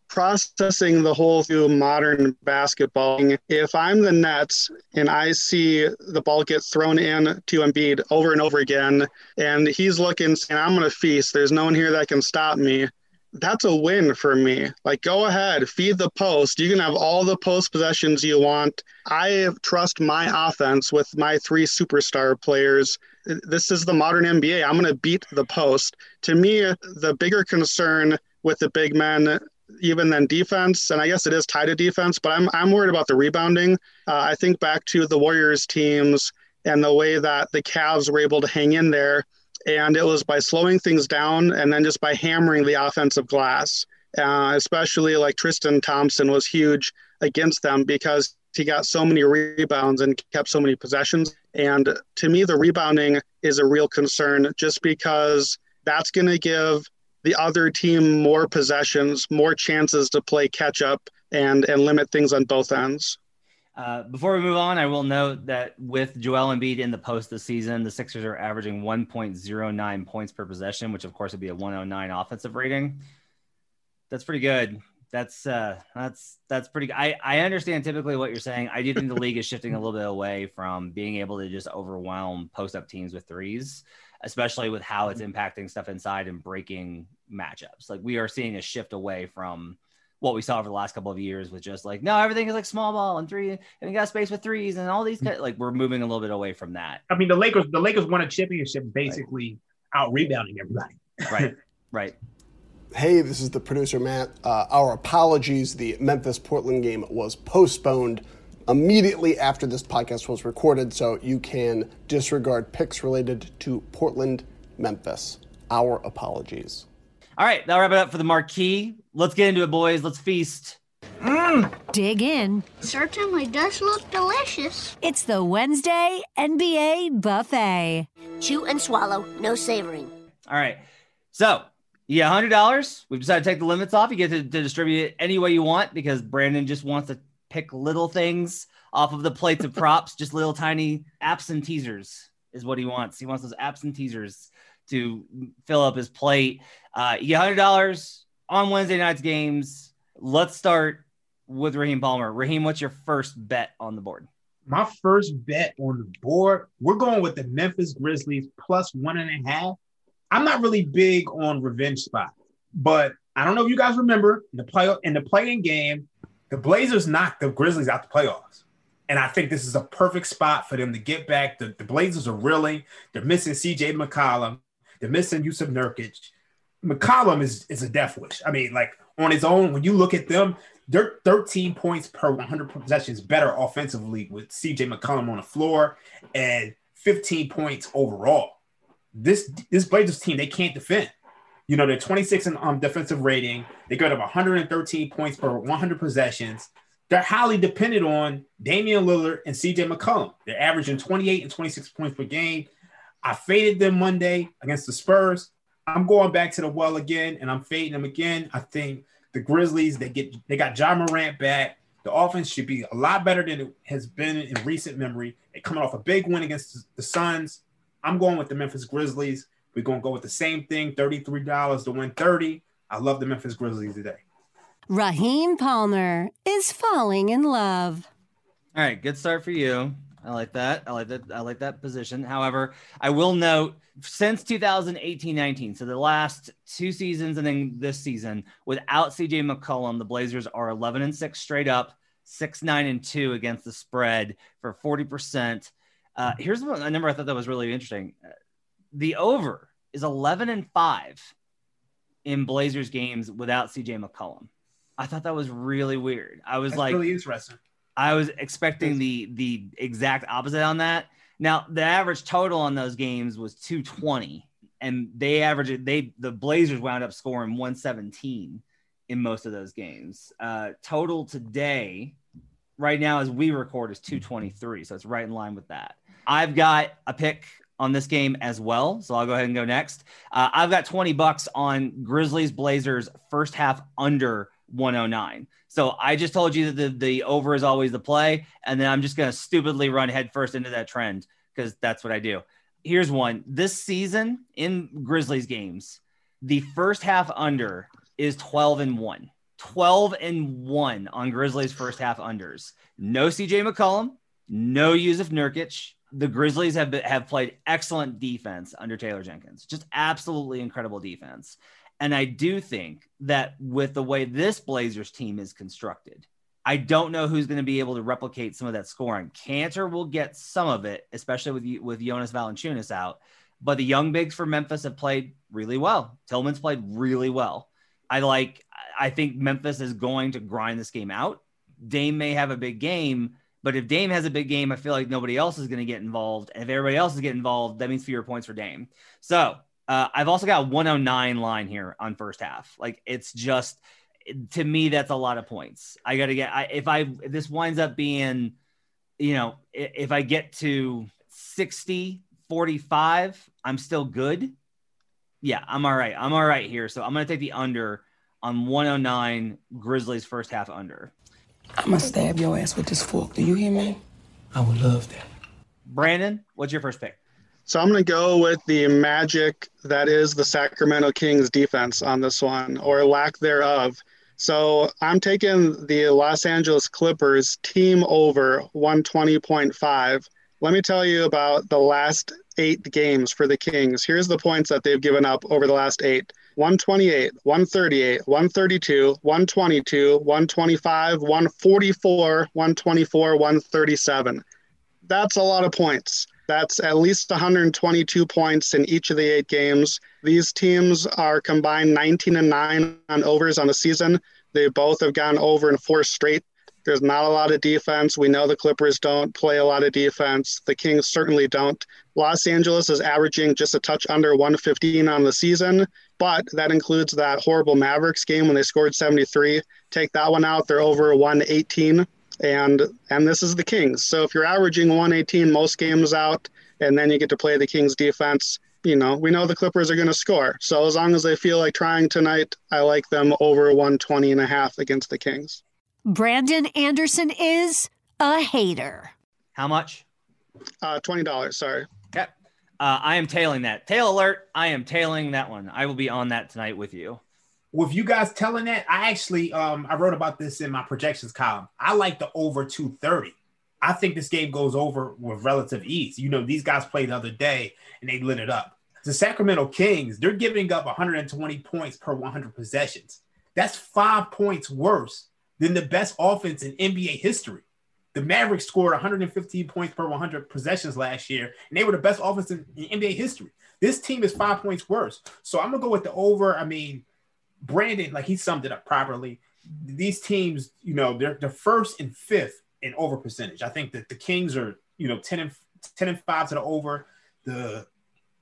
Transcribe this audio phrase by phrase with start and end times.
[0.08, 3.20] processing the whole through modern basketball.
[3.48, 8.32] If I'm the Nets and I see the ball get thrown in to Embiid over
[8.32, 11.92] and over again, and he's looking saying, I'm going to feast, there's no one here
[11.92, 12.88] that can stop me
[13.40, 14.70] that's a win for me.
[14.84, 16.58] Like, go ahead, feed the post.
[16.58, 18.82] You can have all the post possessions you want.
[19.06, 22.98] I trust my offense with my three superstar players.
[23.24, 24.64] This is the modern NBA.
[24.64, 25.96] I'm going to beat the post.
[26.22, 29.38] To me, the bigger concern with the big men,
[29.80, 32.90] even than defense, and I guess it is tied to defense, but I'm, I'm worried
[32.90, 33.74] about the rebounding.
[34.06, 36.32] Uh, I think back to the Warriors teams
[36.64, 39.24] and the way that the Cavs were able to hang in there
[39.68, 43.84] and it was by slowing things down and then just by hammering the offensive glass.
[44.16, 50.00] Uh, especially like Tristan Thompson was huge against them because he got so many rebounds
[50.00, 51.36] and kept so many possessions.
[51.52, 56.84] And to me, the rebounding is a real concern just because that's going to give
[57.22, 62.32] the other team more possessions, more chances to play catch up and, and limit things
[62.32, 63.18] on both ends.
[63.78, 67.30] Uh, before we move on, I will note that with Joel Embiid in the post
[67.30, 71.46] this season, the Sixers are averaging 1.09 points per possession, which of course would be
[71.46, 72.98] a 109 offensive rating.
[74.10, 74.80] That's pretty good.
[75.12, 76.92] That's uh, that's that's pretty.
[76.92, 78.68] I I understand typically what you're saying.
[78.74, 81.48] I do think the league is shifting a little bit away from being able to
[81.48, 83.84] just overwhelm post up teams with threes,
[84.22, 87.88] especially with how it's impacting stuff inside and breaking matchups.
[87.88, 89.78] Like we are seeing a shift away from
[90.20, 92.54] what we saw over the last couple of years with just like no everything is
[92.54, 95.38] like small ball and three and you got space with threes and all these guys,
[95.38, 97.02] like we're moving a little bit away from that.
[97.10, 99.58] I mean the Lakers the Lakers won a championship basically
[99.94, 100.00] right.
[100.00, 100.94] out rebounding everybody.
[101.32, 101.54] right.
[101.90, 102.14] Right.
[102.94, 104.30] Hey, this is the producer Matt.
[104.44, 105.74] Uh, our apologies.
[105.74, 108.22] The Memphis Portland game was postponed
[108.68, 114.44] immediately after this podcast was recorded, so you can disregard picks related to Portland,
[114.76, 115.38] Memphis.
[115.70, 116.86] Our apologies.
[117.38, 118.96] All right, that'll wrap it up for the marquee.
[119.14, 120.02] Let's get into it, boys.
[120.02, 120.78] Let's feast.
[121.20, 121.72] Mm.
[121.92, 122.64] Dig in.
[122.80, 124.96] Certainly does look delicious.
[125.02, 128.08] It's the Wednesday NBA buffet.
[128.40, 130.10] Chew and swallow, no savoring.
[130.48, 130.78] All right.
[131.30, 131.62] So,
[132.08, 133.04] yeah, $100.
[133.08, 134.10] We've decided to take the limits off.
[134.10, 137.20] You get to, to distribute it any way you want because Brandon just wants to
[137.50, 142.30] pick little things off of the plates of props, just little tiny apps and teasers
[142.52, 143.16] is what he wants.
[143.16, 144.50] He wants those apps and teasers
[144.90, 145.24] to
[145.66, 146.62] fill up his plate.
[146.98, 149.94] Uh, you get hundred dollars on Wednesday night's games.
[150.16, 151.04] Let's start
[151.46, 152.32] with Raheem Palmer.
[152.32, 154.26] Raheem, what's your first bet on the board?
[154.66, 159.30] My first bet on the board, we're going with the Memphis Grizzlies plus one and
[159.30, 159.76] a half.
[160.32, 162.34] I'm not really big on revenge spots,
[162.74, 166.08] but I don't know if you guys remember in the play in the playing game,
[166.50, 168.64] the Blazers knocked the Grizzlies out the playoffs.
[169.08, 171.60] And I think this is a perfect spot for them to get back.
[171.60, 172.82] The, the Blazers are reeling.
[173.12, 174.58] They're missing CJ McCollum.
[174.98, 176.18] They're missing Jusuf Nurkic.
[176.84, 178.40] McCollum is is a death wish.
[178.46, 180.56] I mean, like on his own, when you look at them,
[180.88, 185.98] they're 13 points per 100 possessions better offensively with CJ McCollum on the floor
[186.34, 188.50] and 15 points overall.
[189.12, 191.10] This this Blazers team they can't defend.
[191.66, 193.66] You know, they're 26 in um, defensive rating.
[193.90, 196.68] They got up 113 points per 100 possessions.
[197.10, 200.32] They're highly dependent on Damian Lillard and CJ McCollum.
[200.46, 202.66] They're averaging 28 and 26 points per game.
[203.22, 205.50] I faded them Monday against the Spurs.
[205.94, 208.50] I'm going back to the well again, and I'm fading them again.
[208.52, 211.78] I think the Grizzlies they get they got Ja Morant back.
[212.04, 215.36] The offense should be a lot better than it has been in recent memory.
[215.52, 217.60] They're coming off a big win against the Suns.
[218.02, 219.46] I'm going with the Memphis Grizzlies.
[219.74, 222.62] We're going to go with the same thing $33 to win 30.
[222.90, 224.16] I love the Memphis Grizzlies today.
[224.88, 228.08] Raheem Palmer is falling in love.
[228.74, 229.94] All right, good start for you.
[230.24, 230.82] I like that.
[230.86, 231.22] I like that.
[231.32, 232.22] I like that position.
[232.22, 238.44] However, I will note since 2018-19, so the last two seasons and then this season,
[238.66, 243.32] without CJ McCollum, the Blazers are 11 and 6 straight up, 6 9 and 2
[243.32, 245.70] against the spread for 40%.
[246.16, 248.14] Uh, here's a number I thought that was really interesting.
[248.92, 251.34] The over is 11 and 5
[252.24, 254.48] in Blazers games without CJ McCollum.
[254.96, 256.40] I thought that was really weird.
[256.44, 257.56] I was That's like, really interesting.
[257.98, 261.06] I was expecting the the exact opposite on that.
[261.40, 264.48] Now the average total on those games was 220,
[264.80, 268.62] and they averaged they the Blazers wound up scoring 117
[269.08, 270.32] in most of those games.
[270.38, 272.14] Uh, total today,
[272.78, 275.96] right now as we record, is 223, so it's right in line with that.
[276.24, 277.46] I've got a pick
[277.80, 280.04] on this game as well, so I'll go ahead and go next.
[280.30, 285.46] Uh, I've got 20 bucks on Grizzlies Blazers first half under 109.
[285.68, 288.46] So I just told you that the, the over is always the play.
[288.64, 292.12] And then I'm just going to stupidly run headfirst into that trend because that's what
[292.12, 292.42] I do.
[292.84, 296.00] Here's one this season in Grizzlies games,
[296.42, 299.30] the first half under is 12 and 1.
[299.58, 302.72] 12 and 1 on Grizzlies first half unders.
[302.96, 304.12] No CJ McCollum,
[304.48, 305.92] no Jusuf Nurkic.
[306.12, 309.66] The Grizzlies have have played excellent defense under Taylor Jenkins.
[309.66, 311.58] Just absolutely incredible defense.
[312.00, 316.26] And I do think that with the way this Blazers team is constructed,
[316.64, 319.30] I don't know who's going to be able to replicate some of that scoring.
[319.30, 323.20] Kanter will get some of it, especially with with Jonas Valanciunas out.
[323.60, 326.18] But the young bigs for Memphis have played really well.
[326.28, 327.68] Tillman's played really well.
[328.08, 328.64] I like.
[328.98, 331.42] I think Memphis is going to grind this game out.
[331.86, 334.92] Dame may have a big game, but if Dame has a big game, I feel
[334.92, 336.50] like nobody else is going to get involved.
[336.54, 338.88] And if everybody else is getting involved, that means fewer points for Dame.
[339.20, 339.56] So
[339.88, 342.74] uh, I've also got 109 line here on first half.
[342.78, 343.78] Like it's just
[344.50, 345.96] to me that's a lot of points.
[346.04, 348.52] I got to get I, if I if this winds up being,
[349.18, 354.52] you know, if, if I get to 60 45, I'm still good.
[355.40, 356.14] Yeah, I'm all right.
[356.18, 356.88] I'm all right here.
[356.88, 358.02] So I'm going to take the under
[358.42, 361.12] on 109 Grizzlies first half under.
[361.76, 363.34] I'm gonna stab your ass with this fork.
[363.34, 363.98] Do you hear me?
[364.54, 365.26] I would love that.
[365.84, 367.18] Brandon, what's your first pick?
[367.68, 372.22] So I'm going to go with the magic that is the Sacramento Kings defense on
[372.22, 373.94] this one, or lack thereof.
[374.36, 380.28] So I'm taking the Los Angeles Clippers team over 120.5.
[380.62, 384.02] Let me tell you about the last eight games for the Kings.
[384.02, 390.18] Here's the points that they've given up over the last eight 128, 138, 132, 122,
[390.20, 394.42] 125, 144, 124, 137.
[395.06, 396.26] That's a lot of points.
[396.48, 400.00] That's at least 122 points in each of the eight games.
[400.22, 404.18] These teams are combined 19 and 9 on overs on the season.
[404.54, 406.42] They both have gone over in four straight.
[406.86, 408.16] There's not a lot of defense.
[408.16, 410.62] We know the Clippers don't play a lot of defense.
[410.64, 411.84] The Kings certainly don't.
[412.14, 417.12] Los Angeles is averaging just a touch under 115 on the season, but that includes
[417.12, 419.60] that horrible Mavericks game when they scored 73.
[419.90, 422.06] Take that one out, they're over 118
[422.40, 424.04] and and this is the Kings.
[424.04, 426.48] So if you're averaging 118 most games out,
[426.80, 429.90] and then you get to play the Kings defense, you know we know the Clippers
[429.90, 430.56] are going to score.
[430.60, 434.40] So as long as they feel like trying tonight, I like them over 120 and
[434.40, 435.62] a half against the Kings.
[436.04, 439.10] Brandon Anderson is a hater.
[439.52, 440.04] How much?
[440.82, 441.56] Uh, twenty dollars.
[441.56, 441.86] Sorry.
[442.08, 442.26] Okay.
[442.80, 443.86] Uh, I am tailing that.
[443.86, 444.48] Tail alert!
[444.54, 445.70] I am tailing that one.
[445.72, 447.20] I will be on that tonight with you
[447.72, 451.32] with you guys telling that, I actually um I wrote about this in my projections
[451.32, 451.68] column.
[451.78, 453.34] I like the over 230.
[453.80, 456.18] I think this game goes over with relative ease.
[456.18, 458.76] You know, these guys played the other day and they lit it up.
[459.04, 463.20] The Sacramento Kings, they're giving up 120 points per 100 possessions.
[463.54, 465.28] That's five points worse
[465.58, 467.62] than the best offense in NBA history.
[468.14, 472.20] The Mavericks scored 115 points per 100 possessions last year, and they were the best
[472.22, 473.50] offense in, in NBA history.
[473.80, 475.22] This team is five points worse.
[475.42, 476.56] So I'm gonna go with the over.
[476.56, 477.04] I mean,
[477.62, 479.40] Brandon, like he summed it up properly.
[479.84, 483.62] These teams, you know, they're the first and fifth in over percentage.
[483.62, 485.50] I think that the Kings are, you know, 10 and
[485.96, 487.06] 10 and 5 to the over.
[487.44, 487.86] The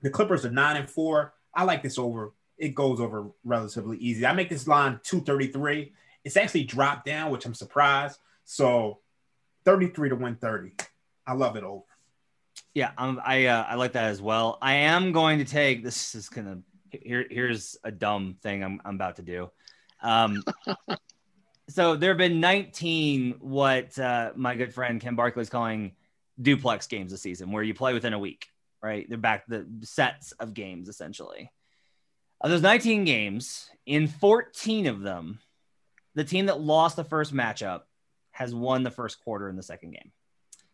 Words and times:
the 0.03 0.11
Clippers 0.11 0.45
are 0.45 0.51
9 0.51 0.77
and 0.77 0.91
4. 0.91 1.33
I 1.55 1.65
like 1.65 1.83
this 1.83 1.99
over. 1.99 2.33
It 2.59 2.75
goes 2.75 3.01
over 3.01 3.31
relatively 3.45 3.99
easy. 3.99 4.27
I 4.27 4.33
make 4.33 4.49
this 4.49 4.67
line 4.67 5.01
233. 5.03 5.93
It's 6.25 6.37
actually 6.37 6.65
dropped 6.65 7.07
down, 7.07 7.31
which 7.31 7.47
I'm 7.47 7.55
surprised. 7.55 8.19
So 8.45 9.01
33 9.65 10.11
to 10.11 10.15
130. 10.15 10.75
I 11.27 11.33
love 11.33 11.57
it 11.57 11.65
over. 11.65 11.85
Yeah, 12.73 12.93
um, 12.99 13.21
I 13.25 13.47
uh, 13.47 13.65
I 13.69 13.75
like 13.75 13.93
that 13.93 14.05
as 14.05 14.21
well. 14.21 14.59
I 14.61 14.75
am 14.75 15.13
going 15.13 15.39
to 15.39 15.45
take 15.45 15.83
this 15.83 16.15
is 16.15 16.29
gonna 16.29 16.59
here 17.03 17.27
here's 17.31 17.77
a 17.85 17.91
dumb 17.91 18.37
thing 18.43 18.63
I'm 18.63 18.81
I'm 18.85 18.95
about 18.95 19.17
to 19.17 19.23
do. 19.23 19.51
Um, 20.03 20.43
so 21.69 21.97
there 21.97 22.11
have 22.11 22.19
been 22.19 22.41
19 22.41 23.37
what 23.41 23.99
uh, 23.99 24.33
my 24.37 24.55
good 24.55 24.73
friend 24.73 25.01
Ken 25.01 25.15
Barkley 25.15 25.43
is 25.43 25.51
calling 25.51 25.93
duplex 26.41 26.87
games 26.87 27.13
this 27.13 27.23
season, 27.23 27.51
where 27.51 27.63
you 27.63 27.75
play 27.75 27.93
within 27.93 28.13
a 28.13 28.19
week. 28.19 28.49
Right, 28.83 29.09
they're 29.09 29.19
back 29.19 29.47
the 29.47 29.67
sets 29.83 30.33
of 30.33 30.55
games 30.55 30.89
essentially. 30.89 31.51
Of 32.41 32.51
those 32.51 32.63
19 32.63 33.05
games, 33.05 33.71
in 33.87 34.07
14 34.07 34.87
of 34.87 35.01
them, 35.01 35.41
the 36.15 36.25
team 36.25 36.47
that 36.47 36.61
lost 36.61 36.97
the 36.97 37.05
first 37.05 37.35
matchup 37.35 37.83
has 38.33 38.55
won 38.55 38.83
the 38.83 38.91
first 38.91 39.25
quarter 39.25 39.49
in 39.49 39.57
the 39.57 39.63
second 39.63 39.93
game. 39.93 40.13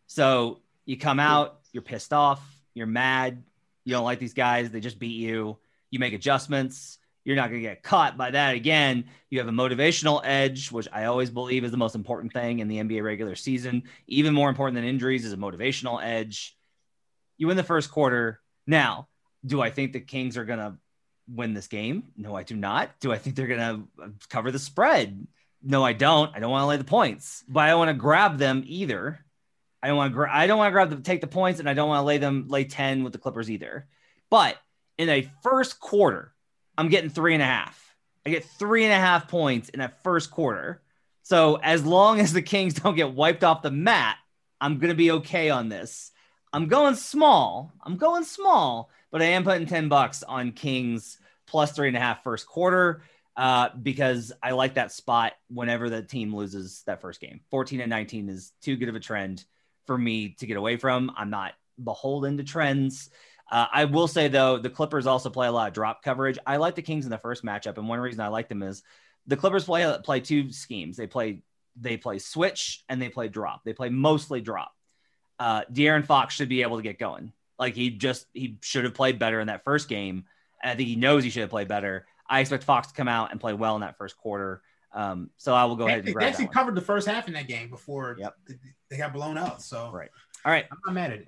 So 0.07 0.59
you 0.85 0.97
come 0.97 1.19
out, 1.19 1.61
you're 1.71 1.81
pissed 1.81 2.11
off, 2.11 2.41
you're 2.73 2.87
mad, 2.87 3.41
you 3.85 3.93
don't 3.93 4.03
like 4.03 4.19
these 4.19 4.33
guys, 4.33 4.69
they 4.69 4.81
just 4.81 4.99
beat 4.99 5.15
you 5.15 5.57
you 5.93 5.99
make 5.99 6.13
adjustments. 6.13 6.97
You're 7.23 7.35
not 7.35 7.49
going 7.49 7.61
to 7.61 7.69
get 7.69 7.83
caught 7.83 8.17
by 8.17 8.31
that 8.31 8.55
again. 8.55 9.05
You 9.29 9.37
have 9.39 9.47
a 9.47 9.51
motivational 9.51 10.21
edge, 10.25 10.71
which 10.71 10.87
I 10.91 11.05
always 11.05 11.29
believe 11.29 11.63
is 11.63 11.71
the 11.71 11.77
most 11.77 11.93
important 11.93 12.33
thing 12.33 12.59
in 12.59 12.67
the 12.67 12.77
NBA 12.77 13.03
regular 13.03 13.35
season. 13.35 13.83
Even 14.07 14.33
more 14.33 14.49
important 14.49 14.75
than 14.75 14.85
injuries 14.85 15.23
is 15.23 15.33
a 15.33 15.37
motivational 15.37 16.03
edge. 16.03 16.57
You 17.37 17.45
win 17.45 17.57
the 17.57 17.63
first 17.63 17.91
quarter. 17.91 18.41
Now, 18.65 19.07
do 19.45 19.61
I 19.61 19.69
think 19.69 19.93
the 19.93 19.99
Kings 19.99 20.35
are 20.35 20.45
going 20.45 20.59
to 20.59 20.77
win 21.27 21.53
this 21.53 21.67
game? 21.67 22.05
No, 22.17 22.35
I 22.35 22.41
do 22.41 22.55
not. 22.55 22.89
Do 22.99 23.13
I 23.13 23.19
think 23.19 23.35
they're 23.35 23.47
going 23.47 23.87
to 23.99 24.13
cover 24.29 24.51
the 24.51 24.59
spread? 24.59 25.27
No, 25.61 25.85
I 25.85 25.93
don't. 25.93 26.35
I 26.35 26.39
don't 26.39 26.51
want 26.51 26.63
to 26.63 26.67
lay 26.67 26.77
the 26.77 26.83
points, 26.83 27.43
but 27.47 27.61
I 27.61 27.67
don't 27.69 27.79
want 27.79 27.89
to 27.89 27.93
grab 27.93 28.39
them 28.39 28.63
either. 28.65 29.23
I 29.81 29.87
don't 29.87 29.97
want 29.97 30.11
to. 30.11 30.15
Gra- 30.15 30.33
I 30.33 30.47
don't 30.47 30.57
want 30.57 30.69
to 30.69 30.73
grab 30.73 30.89
the 30.89 30.97
take 30.97 31.21
the 31.21 31.27
points, 31.27 31.59
and 31.59 31.69
I 31.69 31.75
don't 31.75 31.87
want 31.87 31.99
to 31.99 32.05
lay 32.05 32.17
them 32.17 32.47
lay 32.49 32.63
ten 32.63 33.03
with 33.03 33.13
the 33.13 33.19
Clippers 33.19 33.51
either. 33.51 33.87
But 34.29 34.57
in 34.97 35.09
a 35.09 35.29
first 35.41 35.79
quarter, 35.79 36.33
I'm 36.77 36.89
getting 36.89 37.09
three 37.09 37.33
and 37.33 37.43
a 37.43 37.47
half. 37.47 37.95
I 38.25 38.29
get 38.29 38.45
three 38.45 38.83
and 38.85 38.93
a 38.93 38.97
half 38.97 39.27
points 39.27 39.69
in 39.69 39.79
that 39.79 40.01
first 40.03 40.31
quarter. 40.31 40.81
So 41.23 41.55
as 41.55 41.85
long 41.85 42.19
as 42.19 42.33
the 42.33 42.41
Kings 42.41 42.73
don't 42.81 42.95
get 42.95 43.13
wiped 43.13 43.43
off 43.43 43.61
the 43.61 43.71
mat, 43.71 44.17
I'm 44.61 44.79
gonna 44.79 44.95
be 44.95 45.11
okay 45.11 45.49
on 45.49 45.69
this. 45.69 46.11
I'm 46.51 46.67
going 46.67 46.95
small. 46.95 47.73
I'm 47.83 47.97
going 47.97 48.23
small, 48.23 48.89
but 49.11 49.21
I 49.21 49.25
am 49.25 49.43
putting 49.43 49.67
10 49.67 49.89
bucks 49.89 50.23
on 50.23 50.51
Kings 50.51 51.17
plus 51.47 51.71
three 51.71 51.87
and 51.87 51.97
a 51.97 51.99
half 51.99 52.23
first 52.23 52.45
quarter 52.45 53.03
uh, 53.35 53.69
because 53.81 54.31
I 54.41 54.51
like 54.51 54.75
that 54.75 54.91
spot 54.91 55.33
whenever 55.49 55.89
the 55.89 56.03
team 56.03 56.33
loses 56.35 56.83
that 56.85 57.01
first 57.01 57.19
game. 57.19 57.41
14 57.49 57.81
and 57.81 57.89
19 57.89 58.29
is 58.29 58.53
too 58.61 58.75
good 58.75 58.89
of 58.89 58.95
a 58.95 58.99
trend 58.99 59.43
for 59.87 59.97
me 59.97 60.35
to 60.39 60.45
get 60.45 60.57
away 60.57 60.77
from. 60.77 61.11
I'm 61.17 61.29
not 61.29 61.53
beholden 61.83 62.37
to 62.37 62.43
trends. 62.43 63.09
Uh, 63.53 63.67
I 63.71 63.85
will 63.85 64.07
say 64.07 64.27
though, 64.27 64.57
the 64.57 64.69
Clippers 64.69 65.07
also 65.07 65.29
play 65.29 65.47
a 65.47 65.51
lot 65.51 65.69
of 65.69 65.73
drop 65.73 66.03
coverage. 66.03 66.39
I 66.45 66.57
like 66.57 66.75
the 66.75 66.81
Kings 66.81 67.05
in 67.05 67.11
the 67.11 67.17
first 67.17 67.45
matchup, 67.45 67.77
and 67.77 67.87
one 67.87 67.99
reason 67.99 68.19
I 68.19 68.27
like 68.27 68.49
them 68.49 68.63
is 68.63 68.83
the 69.27 69.37
Clippers 69.37 69.63
play 69.63 69.97
play 70.03 70.19
two 70.19 70.51
schemes. 70.51 70.97
They 70.97 71.07
play 71.07 71.43
they 71.79 71.97
play 71.97 72.19
switch 72.19 72.83
and 72.89 73.01
they 73.01 73.09
play 73.09 73.29
drop. 73.29 73.61
They 73.63 73.73
play 73.73 73.89
mostly 73.89 74.41
drop 74.41 74.73
uh, 75.39 75.63
De'Aaron 75.71 76.05
Fox 76.05 76.33
should 76.33 76.49
be 76.49 76.61
able 76.61 76.77
to 76.77 76.83
get 76.83 76.99
going. 76.99 77.31
Like 77.59 77.75
he 77.75 77.89
just 77.89 78.25
he 78.33 78.57
should 78.61 78.83
have 78.83 78.93
played 78.93 79.19
better 79.19 79.39
in 79.39 79.47
that 79.47 79.63
first 79.63 79.89
game. 79.89 80.25
And 80.61 80.71
I 80.71 80.75
think 80.75 80.87
he 80.87 80.95
knows 80.95 81.23
he 81.23 81.29
should 81.29 81.41
have 81.41 81.49
played 81.49 81.67
better. 81.67 82.07
I 82.29 82.39
expect 82.39 82.63
Fox 82.63 82.87
to 82.87 82.93
come 82.93 83.07
out 83.07 83.31
and 83.31 83.39
play 83.39 83.53
well 83.53 83.75
in 83.75 83.81
that 83.81 83.97
first 83.97 84.17
quarter. 84.17 84.61
Um, 84.93 85.31
so 85.37 85.53
I 85.53 85.65
will 85.65 85.75
go 85.75 85.85
they, 85.85 85.91
ahead 85.91 86.05
and 86.05 86.15
they 86.15 86.25
actually 86.25 86.47
covered 86.47 86.75
the 86.75 86.81
first 86.81 87.07
half 87.07 87.27
in 87.27 87.33
that 87.33 87.47
game 87.47 87.69
before 87.69 88.15
yep. 88.19 88.35
they 88.89 88.97
got 88.97 89.11
blown 89.11 89.37
out. 89.37 89.61
So 89.61 89.91
right. 89.91 90.09
All 90.45 90.51
right. 90.51 90.65
I'm 90.71 90.77
not 90.85 90.93
mad 90.93 91.11
at 91.11 91.19
it. 91.19 91.27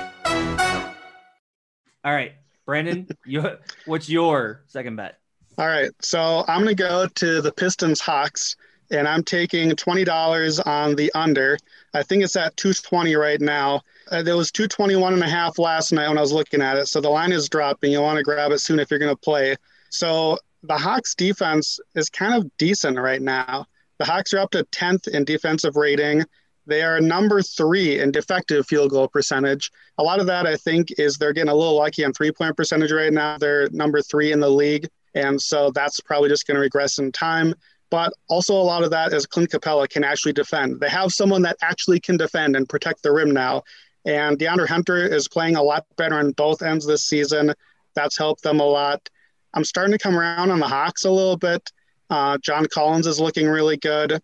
All 2.03 2.11
right, 2.13 2.33
Brandon, 2.65 3.07
you, 3.25 3.43
what's 3.85 4.09
your 4.09 4.63
second 4.67 4.95
bet? 4.95 5.19
All 5.57 5.67
right, 5.67 5.91
so 6.01 6.43
I'm 6.47 6.63
going 6.63 6.75
to 6.75 6.83
go 6.83 7.07
to 7.07 7.41
the 7.41 7.51
Pistons 7.51 7.99
Hawks, 7.99 8.55
and 8.89 9.07
I'm 9.07 9.23
taking 9.23 9.75
twenty 9.75 10.03
dollars 10.03 10.59
on 10.59 10.95
the 10.95 11.11
under. 11.13 11.57
I 11.93 12.03
think 12.03 12.23
it's 12.23 12.35
at 12.35 12.57
220 12.57 13.15
right 13.15 13.39
now. 13.39 13.81
Uh, 14.09 14.23
there 14.23 14.37
was 14.37 14.51
221 14.51 15.13
and 15.13 15.23
a 15.23 15.27
half 15.27 15.59
last 15.59 15.91
night 15.91 16.07
when 16.07 16.17
I 16.17 16.21
was 16.21 16.31
looking 16.31 16.61
at 16.61 16.77
it, 16.77 16.87
so 16.87 17.01
the 17.01 17.09
line 17.09 17.31
is 17.31 17.49
dropping. 17.49 17.91
You 17.91 18.01
want 18.01 18.17
to 18.17 18.23
grab 18.23 18.51
it 18.51 18.59
soon 18.59 18.79
if 18.79 18.89
you're 18.89 18.99
going 18.99 19.13
to 19.13 19.19
play. 19.21 19.55
So 19.89 20.37
the 20.63 20.77
Hawks 20.77 21.13
defense 21.15 21.79
is 21.95 22.09
kind 22.09 22.33
of 22.33 22.49
decent 22.57 22.97
right 22.97 23.21
now. 23.21 23.65
The 23.99 24.05
Hawks 24.05 24.33
are 24.33 24.39
up 24.39 24.51
to 24.51 24.63
10th 24.63 25.07
in 25.07 25.25
defensive 25.25 25.75
rating. 25.75 26.23
They 26.67 26.83
are 26.83 27.01
number 27.01 27.41
three 27.41 27.99
in 27.99 28.11
effective 28.15 28.67
field 28.67 28.91
goal 28.91 29.07
percentage. 29.07 29.71
A 29.97 30.03
lot 30.03 30.19
of 30.19 30.27
that, 30.27 30.45
I 30.45 30.55
think, 30.55 30.89
is 30.99 31.17
they're 31.17 31.33
getting 31.33 31.51
a 31.51 31.55
little 31.55 31.75
lucky 31.75 32.05
on 32.05 32.13
three 32.13 32.31
point 32.31 32.55
percentage 32.55 32.91
right 32.91 33.11
now. 33.11 33.37
They're 33.37 33.69
number 33.71 34.01
three 34.01 34.31
in 34.31 34.39
the 34.39 34.49
league. 34.49 34.87
And 35.15 35.41
so 35.41 35.71
that's 35.71 35.99
probably 35.99 36.29
just 36.29 36.47
going 36.47 36.55
to 36.55 36.61
regress 36.61 36.99
in 36.99 37.11
time. 37.11 37.53
But 37.89 38.13
also, 38.29 38.53
a 38.53 38.63
lot 38.63 38.83
of 38.83 38.91
that 38.91 39.11
is 39.11 39.25
Clint 39.25 39.49
Capela 39.49 39.89
can 39.89 40.03
actually 40.03 40.31
defend. 40.31 40.79
They 40.79 40.87
have 40.87 41.11
someone 41.11 41.41
that 41.41 41.57
actually 41.61 41.99
can 41.99 42.15
defend 42.15 42.55
and 42.55 42.69
protect 42.69 43.03
the 43.03 43.11
rim 43.11 43.31
now. 43.31 43.63
And 44.05 44.39
DeAndre 44.39 44.67
Hunter 44.67 44.97
is 44.97 45.27
playing 45.27 45.57
a 45.57 45.63
lot 45.63 45.85
better 45.97 46.15
on 46.15 46.31
both 46.31 46.61
ends 46.61 46.85
this 46.85 47.03
season. 47.03 47.53
That's 47.93 48.17
helped 48.17 48.43
them 48.43 48.61
a 48.61 48.65
lot. 48.65 49.09
I'm 49.53 49.65
starting 49.65 49.91
to 49.91 49.99
come 49.99 50.17
around 50.17 50.51
on 50.51 50.59
the 50.59 50.67
Hawks 50.67 51.03
a 51.03 51.11
little 51.11 51.35
bit. 51.35 51.69
Uh, 52.09 52.37
John 52.37 52.65
Collins 52.67 53.07
is 53.07 53.19
looking 53.19 53.47
really 53.47 53.77
good. 53.77 54.21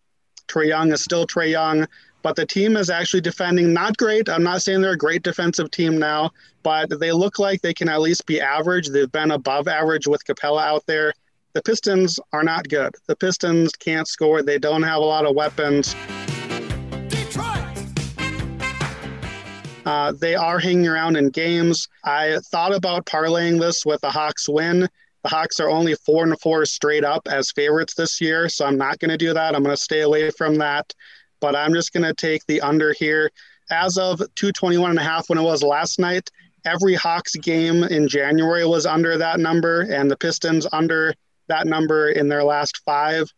Trae 0.48 0.68
Young 0.68 0.94
is 0.94 1.04
still 1.04 1.28
Trae 1.28 1.52
Young 1.52 1.88
but 2.28 2.36
the 2.36 2.46
team 2.46 2.76
is 2.76 2.90
actually 2.90 3.22
defending 3.22 3.72
not 3.72 3.96
great. 3.96 4.28
I'm 4.28 4.44
not 4.44 4.62
saying 4.62 4.82
they're 4.82 4.92
a 4.92 4.98
great 4.98 5.24
defensive 5.24 5.72
team 5.72 5.98
now, 5.98 6.32
but 6.62 7.00
they 7.00 7.14
look 7.14 7.40
like 7.40 7.62
they 7.62 7.74
can 7.74 7.88
at 7.88 8.02
least 8.02 8.26
be 8.26 8.42
average. 8.42 8.90
They've 8.90 9.10
been 9.10 9.32
above 9.32 9.70
average 9.70 10.08
with 10.08 10.26
Capela 10.26 10.62
out 10.62 10.86
there. 10.88 11.14
The 11.54 11.62
Pistons 11.62 12.20
are 12.34 12.44
not 12.44 12.68
good. 12.68 12.94
The 13.06 13.16
Pistons 13.16 13.72
can't 13.72 14.10
score. 14.10 14.44
They 14.44 14.60
don't 14.60 14.84
have 14.84 14.98
a 14.98 15.06
lot 15.06 15.26
of 15.26 15.38
weapons. 15.38 15.96
Uh, 19.86 20.12
they 20.20 20.36
are 20.36 20.60
hanging 20.60 20.86
around 20.86 21.16
in 21.16 21.30
games. 21.30 21.88
I 22.04 22.40
thought 22.52 22.76
about 22.76 23.06
parlaying 23.06 23.58
this 23.58 23.86
with 23.86 24.02
the 24.02 24.12
Hawks 24.12 24.50
win. 24.50 24.90
The 25.24 25.30
Hawks 25.30 25.62
are 25.62 25.70
only 25.70 25.96
four 25.96 26.26
and 26.26 26.38
four 26.42 26.66
straight 26.66 27.06
up 27.06 27.26
as 27.32 27.54
favorites 27.54 27.94
this 27.94 28.20
year, 28.20 28.50
so 28.50 28.66
I'm 28.66 28.78
not 28.78 29.00
going 29.00 29.12
to 29.12 29.18
do 29.18 29.34
that. 29.34 29.56
I'm 29.56 29.64
going 29.64 29.74
to 29.74 29.82
stay 29.82 30.02
away 30.02 30.30
from 30.32 30.58
that 30.58 30.94
but 31.40 31.56
I'm 31.56 31.74
just 31.74 31.94
going 31.94 32.04
to 32.04 32.14
take 32.14 32.46
the 32.46 32.62
under 32.62 32.94
here. 32.94 33.32
As 33.70 33.98
of 33.98 34.20
221 34.36 34.92
and 34.92 35.00
a 35.00 35.04
half 35.04 35.30
when 35.30 35.38
it 35.38 35.44
was 35.44 35.62
last 35.62 36.00
night, 36.00 36.30
every 36.66 36.96
Hawks 36.96 37.36
game 37.36 37.84
in 37.84 38.08
January 38.08 38.66
was 38.66 38.86
under 38.86 39.18
that 39.18 39.40
number, 39.40 39.82
and 39.82 40.10
the 40.10 40.18
Pistons 40.18 40.68
under 40.72 41.14
that 41.48 41.68
number 41.68 42.10
in 42.10 42.28
their 42.28 42.44
last 42.44 42.82
five. 42.86 43.32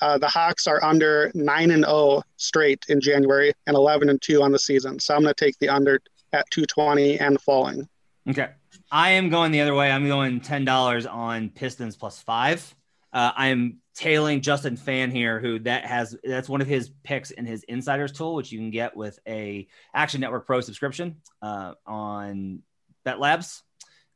Uh, 0.00 0.16
the 0.18 0.28
Hawks 0.28 0.66
are 0.66 0.82
under 0.84 1.32
9 1.34 1.70
and 1.70 1.84
0 1.84 2.22
straight 2.36 2.84
in 2.88 3.00
January 3.00 3.52
and 3.66 3.76
11 3.76 4.08
and 4.08 4.22
2 4.22 4.42
on 4.42 4.52
the 4.52 4.58
season. 4.58 5.00
So 5.00 5.14
I'm 5.14 5.22
going 5.22 5.34
to 5.34 5.44
take 5.44 5.58
the 5.58 5.68
under 5.68 6.00
at 6.32 6.48
220 6.50 7.18
and 7.18 7.40
falling. 7.40 7.88
Okay. 8.28 8.48
I 8.90 9.10
am 9.10 9.28
going 9.28 9.52
the 9.52 9.60
other 9.60 9.74
way. 9.74 9.90
I'm 9.90 10.06
going 10.06 10.40
$10 10.40 11.12
on 11.12 11.50
Pistons 11.50 11.96
plus 11.96 12.22
five. 12.22 12.74
Uh, 13.12 13.32
I'm 13.34 13.81
tailing 13.94 14.40
Justin 14.40 14.76
Phan 14.76 15.10
here, 15.10 15.40
who 15.40 15.58
that 15.60 15.84
has 15.84 16.16
that's 16.24 16.48
one 16.48 16.60
of 16.60 16.66
his 16.66 16.90
picks 17.04 17.30
in 17.30 17.46
his 17.46 17.62
insiders 17.64 18.12
tool, 18.12 18.34
which 18.34 18.52
you 18.52 18.58
can 18.58 18.70
get 18.70 18.96
with 18.96 19.18
a 19.26 19.68
Action 19.94 20.20
Network 20.20 20.46
Pro 20.46 20.60
subscription 20.60 21.16
uh, 21.40 21.74
on 21.86 22.62
Bet 23.04 23.20
Labs. 23.20 23.62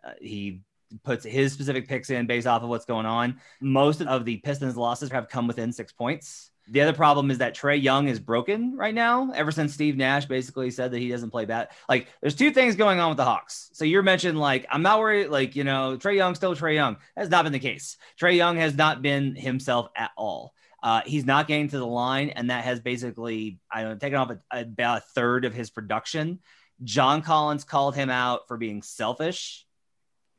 Uh, 0.07 0.13
he 0.21 0.63
puts 1.03 1.25
his 1.25 1.53
specific 1.53 1.89
picks 1.89 2.11
in 2.11 2.27
based 2.27 2.47
off 2.47 2.63
of 2.63 2.69
what's 2.69 2.85
going 2.85 3.07
on. 3.07 3.41
Most 3.61 4.03
of 4.03 4.25
the 4.25 4.39
Pistons 4.39 4.77
losses 4.77 5.11
have 5.11 5.29
come 5.29 5.47
within 5.47 5.73
six 5.73 5.93
points. 5.93 6.51
The 6.69 6.81
other 6.81 6.93
problem 6.93 7.31
is 7.31 7.39
that 7.39 7.55
Trae 7.55 7.81
Young 7.81 8.09
is 8.09 8.19
broken 8.19 8.77
right 8.77 8.95
now. 8.95 9.31
Ever 9.33 9.53
since 9.53 9.73
Steve 9.73 9.97
Nash 9.97 10.25
basically 10.25 10.71
said 10.73 10.91
that 10.91 10.99
he 10.99 11.09
doesn't 11.09 11.31
play 11.31 11.45
bad. 11.45 11.69
Like, 11.89 12.09
there's 12.21 12.35
two 12.35 12.51
things 12.51 12.75
going 12.75 12.99
on 12.99 13.11
with 13.11 13.19
the 13.19 13.25
Hawks. 13.25 13.71
So 13.73 13.85
you're 13.85 14.03
mentioned, 14.03 14.39
like, 14.39 14.67
I'm 14.69 14.83
not 14.83 14.99
worried, 14.99 15.29
like, 15.29 15.55
you 15.55 15.63
know, 15.63 15.97
Trae 15.97 16.17
Young 16.17 16.35
still 16.35 16.57
Trae 16.57 16.75
Young. 16.75 16.97
That's 17.15 17.31
not 17.31 17.45
been 17.45 17.53
the 17.53 17.61
case. 17.61 17.97
Trae 18.21 18.37
Young 18.37 18.57
has 18.57 18.77
not 18.77 19.01
been 19.01 19.37
himself 19.37 19.89
at 19.97 20.11
all. 20.17 20.55
Uh, 20.83 21.03
he's 21.07 21.25
not 21.25 21.47
getting 21.47 21.69
to 21.69 21.79
the 21.79 21.87
line, 21.87 22.31
and 22.31 22.51
that 22.51 22.65
has 22.65 22.81
basically, 22.81 23.61
I 23.71 23.83
don't 23.83 23.93
know, 23.93 23.99
taken 23.99 24.19
off 24.19 24.31
a, 24.31 24.61
about 24.61 24.99
a 24.99 25.05
third 25.15 25.45
of 25.45 25.55
his 25.55 25.71
production. 25.71 26.41
John 26.83 27.23
Collins 27.23 27.65
called 27.65 27.95
him 27.95 28.11
out 28.11 28.49
for 28.49 28.57
being 28.57 28.83
selfish, 28.83 29.67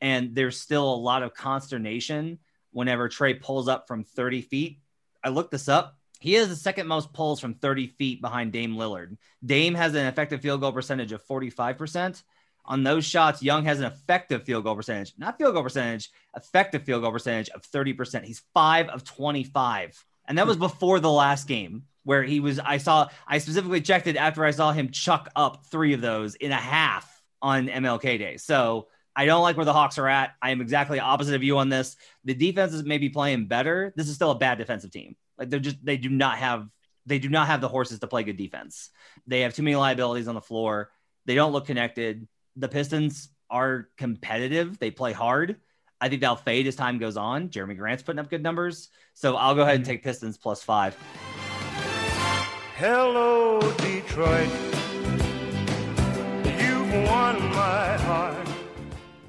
and 0.02 0.36
there's 0.36 0.60
still 0.60 0.94
a 0.94 0.96
lot 0.96 1.24
of 1.24 1.34
consternation 1.34 2.40
whenever 2.72 3.10
Trey 3.10 3.34
pulls 3.34 3.68
up 3.68 3.88
from 3.88 4.04
30 4.04 4.42
feet. 4.42 4.80
I 5.24 5.30
looked 5.30 5.52
this 5.52 5.68
up 5.68 5.97
he 6.20 6.34
has 6.34 6.50
the 6.50 6.56
second 6.56 6.88
most 6.88 7.14
pulls 7.14 7.40
from 7.40 7.54
30 7.54 7.88
feet 7.88 8.22
behind 8.22 8.52
Dame 8.52 8.76
Lillard. 8.76 9.18
Dame 9.46 9.76
has 9.76 9.94
an 9.94 10.06
effective 10.06 10.42
field 10.42 10.62
goal 10.62 10.72
percentage 10.72 11.12
of 11.12 11.26
45%. 11.26 12.24
On 12.66 12.84
those 12.84 13.06
shots, 13.06 13.42
Young 13.42 13.64
has 13.64 13.80
an 13.80 13.86
effective 13.86 14.44
field 14.44 14.66
goal 14.66 14.76
percentage, 14.76 15.14
not 15.18 15.38
field 15.38 15.54
goal 15.54 15.64
percentage, 15.64 16.12
effective 16.36 16.84
field 16.84 17.02
goal 17.02 17.12
percentage 17.12 17.50
of 17.50 17.62
30%. 17.62 18.24
He's 18.24 18.42
five 18.54 18.90
of 18.90 19.04
25. 19.04 20.04
And 20.28 20.38
that 20.38 20.48
was 20.48 20.58
before 20.58 21.00
the 21.00 21.12
last 21.12 21.48
game 21.48 21.84
where 22.04 22.24
he 22.24 22.42
was. 22.42 22.60
I 22.60 22.78
saw, 22.78 23.08
I 23.26 23.38
specifically 23.38 23.80
checked 23.80 24.08
it 24.08 24.18
after 24.18 24.44
I 24.44 24.52
saw 24.52 24.74
him 24.74 24.92
chuck 24.92 25.30
up 25.36 25.66
three 25.72 25.94
of 25.94 26.02
those 26.02 26.36
in 26.36 26.52
a 26.52 26.56
half 26.56 27.22
on 27.42 27.68
MLK 27.68 28.20
Day. 28.20 28.36
So 28.36 28.88
I 29.16 29.26
don't 29.26 29.42
like 29.42 29.56
where 29.56 29.66
the 29.66 29.74
Hawks 29.74 29.98
are 29.98 30.08
at. 30.08 30.36
I 30.42 30.52
am 30.52 30.60
exactly 30.60 31.00
opposite 31.00 31.36
of 31.36 31.44
you 31.44 31.58
on 31.58 31.70
this. 31.70 31.96
The 32.26 32.34
defense 32.34 32.74
is 32.74 32.84
maybe 32.84 33.10
playing 33.10 33.48
better. 33.48 33.94
This 33.96 34.10
is 34.10 34.16
still 34.16 34.32
a 34.32 34.38
bad 34.38 34.58
defensive 34.58 34.92
team. 34.92 35.16
Like 35.38 35.50
they're 35.50 35.60
just 35.60 35.84
they 35.84 35.98
do 35.98 36.10
not 36.10 36.38
have 36.38 36.68
they 37.06 37.20
do 37.20 37.30
not 37.30 37.48
have 37.48 37.62
the 37.62 37.68
horses 37.68 38.00
to 38.00 38.08
play 38.08 38.24
good 38.24 38.38
defense. 38.38 38.90
They 39.26 39.42
have 39.42 39.54
too 39.54 39.64
many 39.64 39.76
liabilities 39.76 40.28
on 40.28 40.36
the 40.36 40.42
floor. 40.42 40.92
They 41.26 41.36
don't 41.36 41.52
look 41.52 41.66
connected. 41.66 42.28
The 42.56 42.68
Pistons 42.68 43.30
are 43.50 43.90
competitive. 43.98 44.78
They 44.78 44.92
play 44.92 45.14
hard. 45.14 45.58
I 46.00 46.10
think 46.10 46.22
they'll 46.22 46.36
fade 46.36 46.68
as 46.68 46.76
time 46.76 47.00
goes 47.00 47.18
on. 47.18 47.50
Jerami 47.50 47.78
Grant's 47.78 48.04
putting 48.04 48.20
up 48.20 48.30
good 48.30 48.44
numbers. 48.44 48.90
So 49.14 49.36
I'll 49.36 49.56
go 49.56 49.62
ahead 49.62 49.76
and 49.76 49.84
mm-hmm. 49.84 49.92
take 49.94 50.04
Pistons 50.04 50.38
plus 50.38 50.64
five. 50.64 50.96
Hello, 52.76 53.60
Detroit. 53.78 54.50
You've 56.46 56.94
won 57.10 57.42
my 57.52 57.98
heart. 57.98 58.48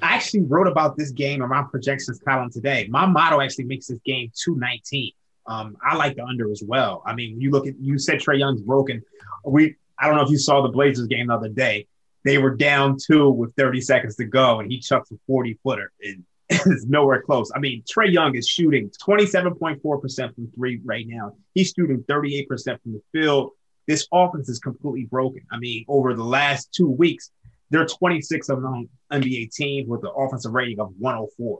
I 0.01 0.15
actually 0.15 0.41
wrote 0.41 0.67
about 0.67 0.95
this 0.95 1.11
game 1.11 1.41
in 1.41 1.49
my 1.49 1.63
projections 1.63 2.19
column 2.19 2.51
today. 2.51 2.87
My 2.89 3.05
motto 3.05 3.41
actually 3.41 3.65
makes 3.65 3.87
this 3.87 3.99
game 4.05 4.31
219. 4.35 5.11
Um, 5.49 5.77
I 5.83 5.95
like 5.95 6.15
the 6.15 6.23
under 6.23 6.51
as 6.51 6.61
well. 6.65 7.01
I 7.05 7.15
mean, 7.15 7.41
you 7.41 7.49
look 7.49 7.67
at 7.67 7.77
you 7.79 7.97
said 7.97 8.19
Trae 8.19 8.37
Young's 8.37 8.61
broken. 8.61 9.01
We 9.43 9.75
I 9.97 10.07
don't 10.07 10.15
know 10.15 10.23
if 10.23 10.29
you 10.29 10.37
saw 10.37 10.61
the 10.61 10.69
Blazers 10.69 11.07
game 11.07 11.27
the 11.27 11.33
other 11.33 11.49
day. 11.49 11.87
They 12.23 12.37
were 12.37 12.55
down 12.55 12.97
two 13.03 13.29
with 13.29 13.55
30 13.55 13.81
seconds 13.81 14.15
to 14.17 14.25
go, 14.25 14.59
and 14.59 14.71
he 14.71 14.79
chucks 14.79 15.11
a 15.11 15.15
40 15.25 15.57
footer. 15.63 15.91
And 16.03 16.23
it's 16.49 16.85
nowhere 16.85 17.21
close. 17.21 17.51
I 17.55 17.59
mean, 17.59 17.83
Trae 17.83 18.11
Young 18.11 18.35
is 18.35 18.47
shooting 18.47 18.91
27.4% 19.05 20.35
from 20.35 20.51
three 20.55 20.79
right 20.83 21.05
now. 21.07 21.33
He's 21.53 21.73
shooting 21.75 22.03
38% 22.09 22.47
from 22.81 22.93
the 22.93 23.01
field. 23.11 23.51
This 23.87 24.07
offense 24.11 24.49
is 24.49 24.59
completely 24.59 25.05
broken. 25.05 25.41
I 25.51 25.57
mean, 25.57 25.85
over 25.87 26.13
the 26.13 26.23
last 26.23 26.71
two 26.73 26.89
weeks, 26.89 27.31
they're 27.69 27.85
26 27.85 28.49
of 28.49 28.59
among 28.59 28.89
NBA 29.11 29.51
teams 29.53 29.87
with 29.87 30.03
an 30.03 30.11
offensive 30.15 30.51
rating 30.51 30.79
of 30.79 30.93
104. 30.97 31.59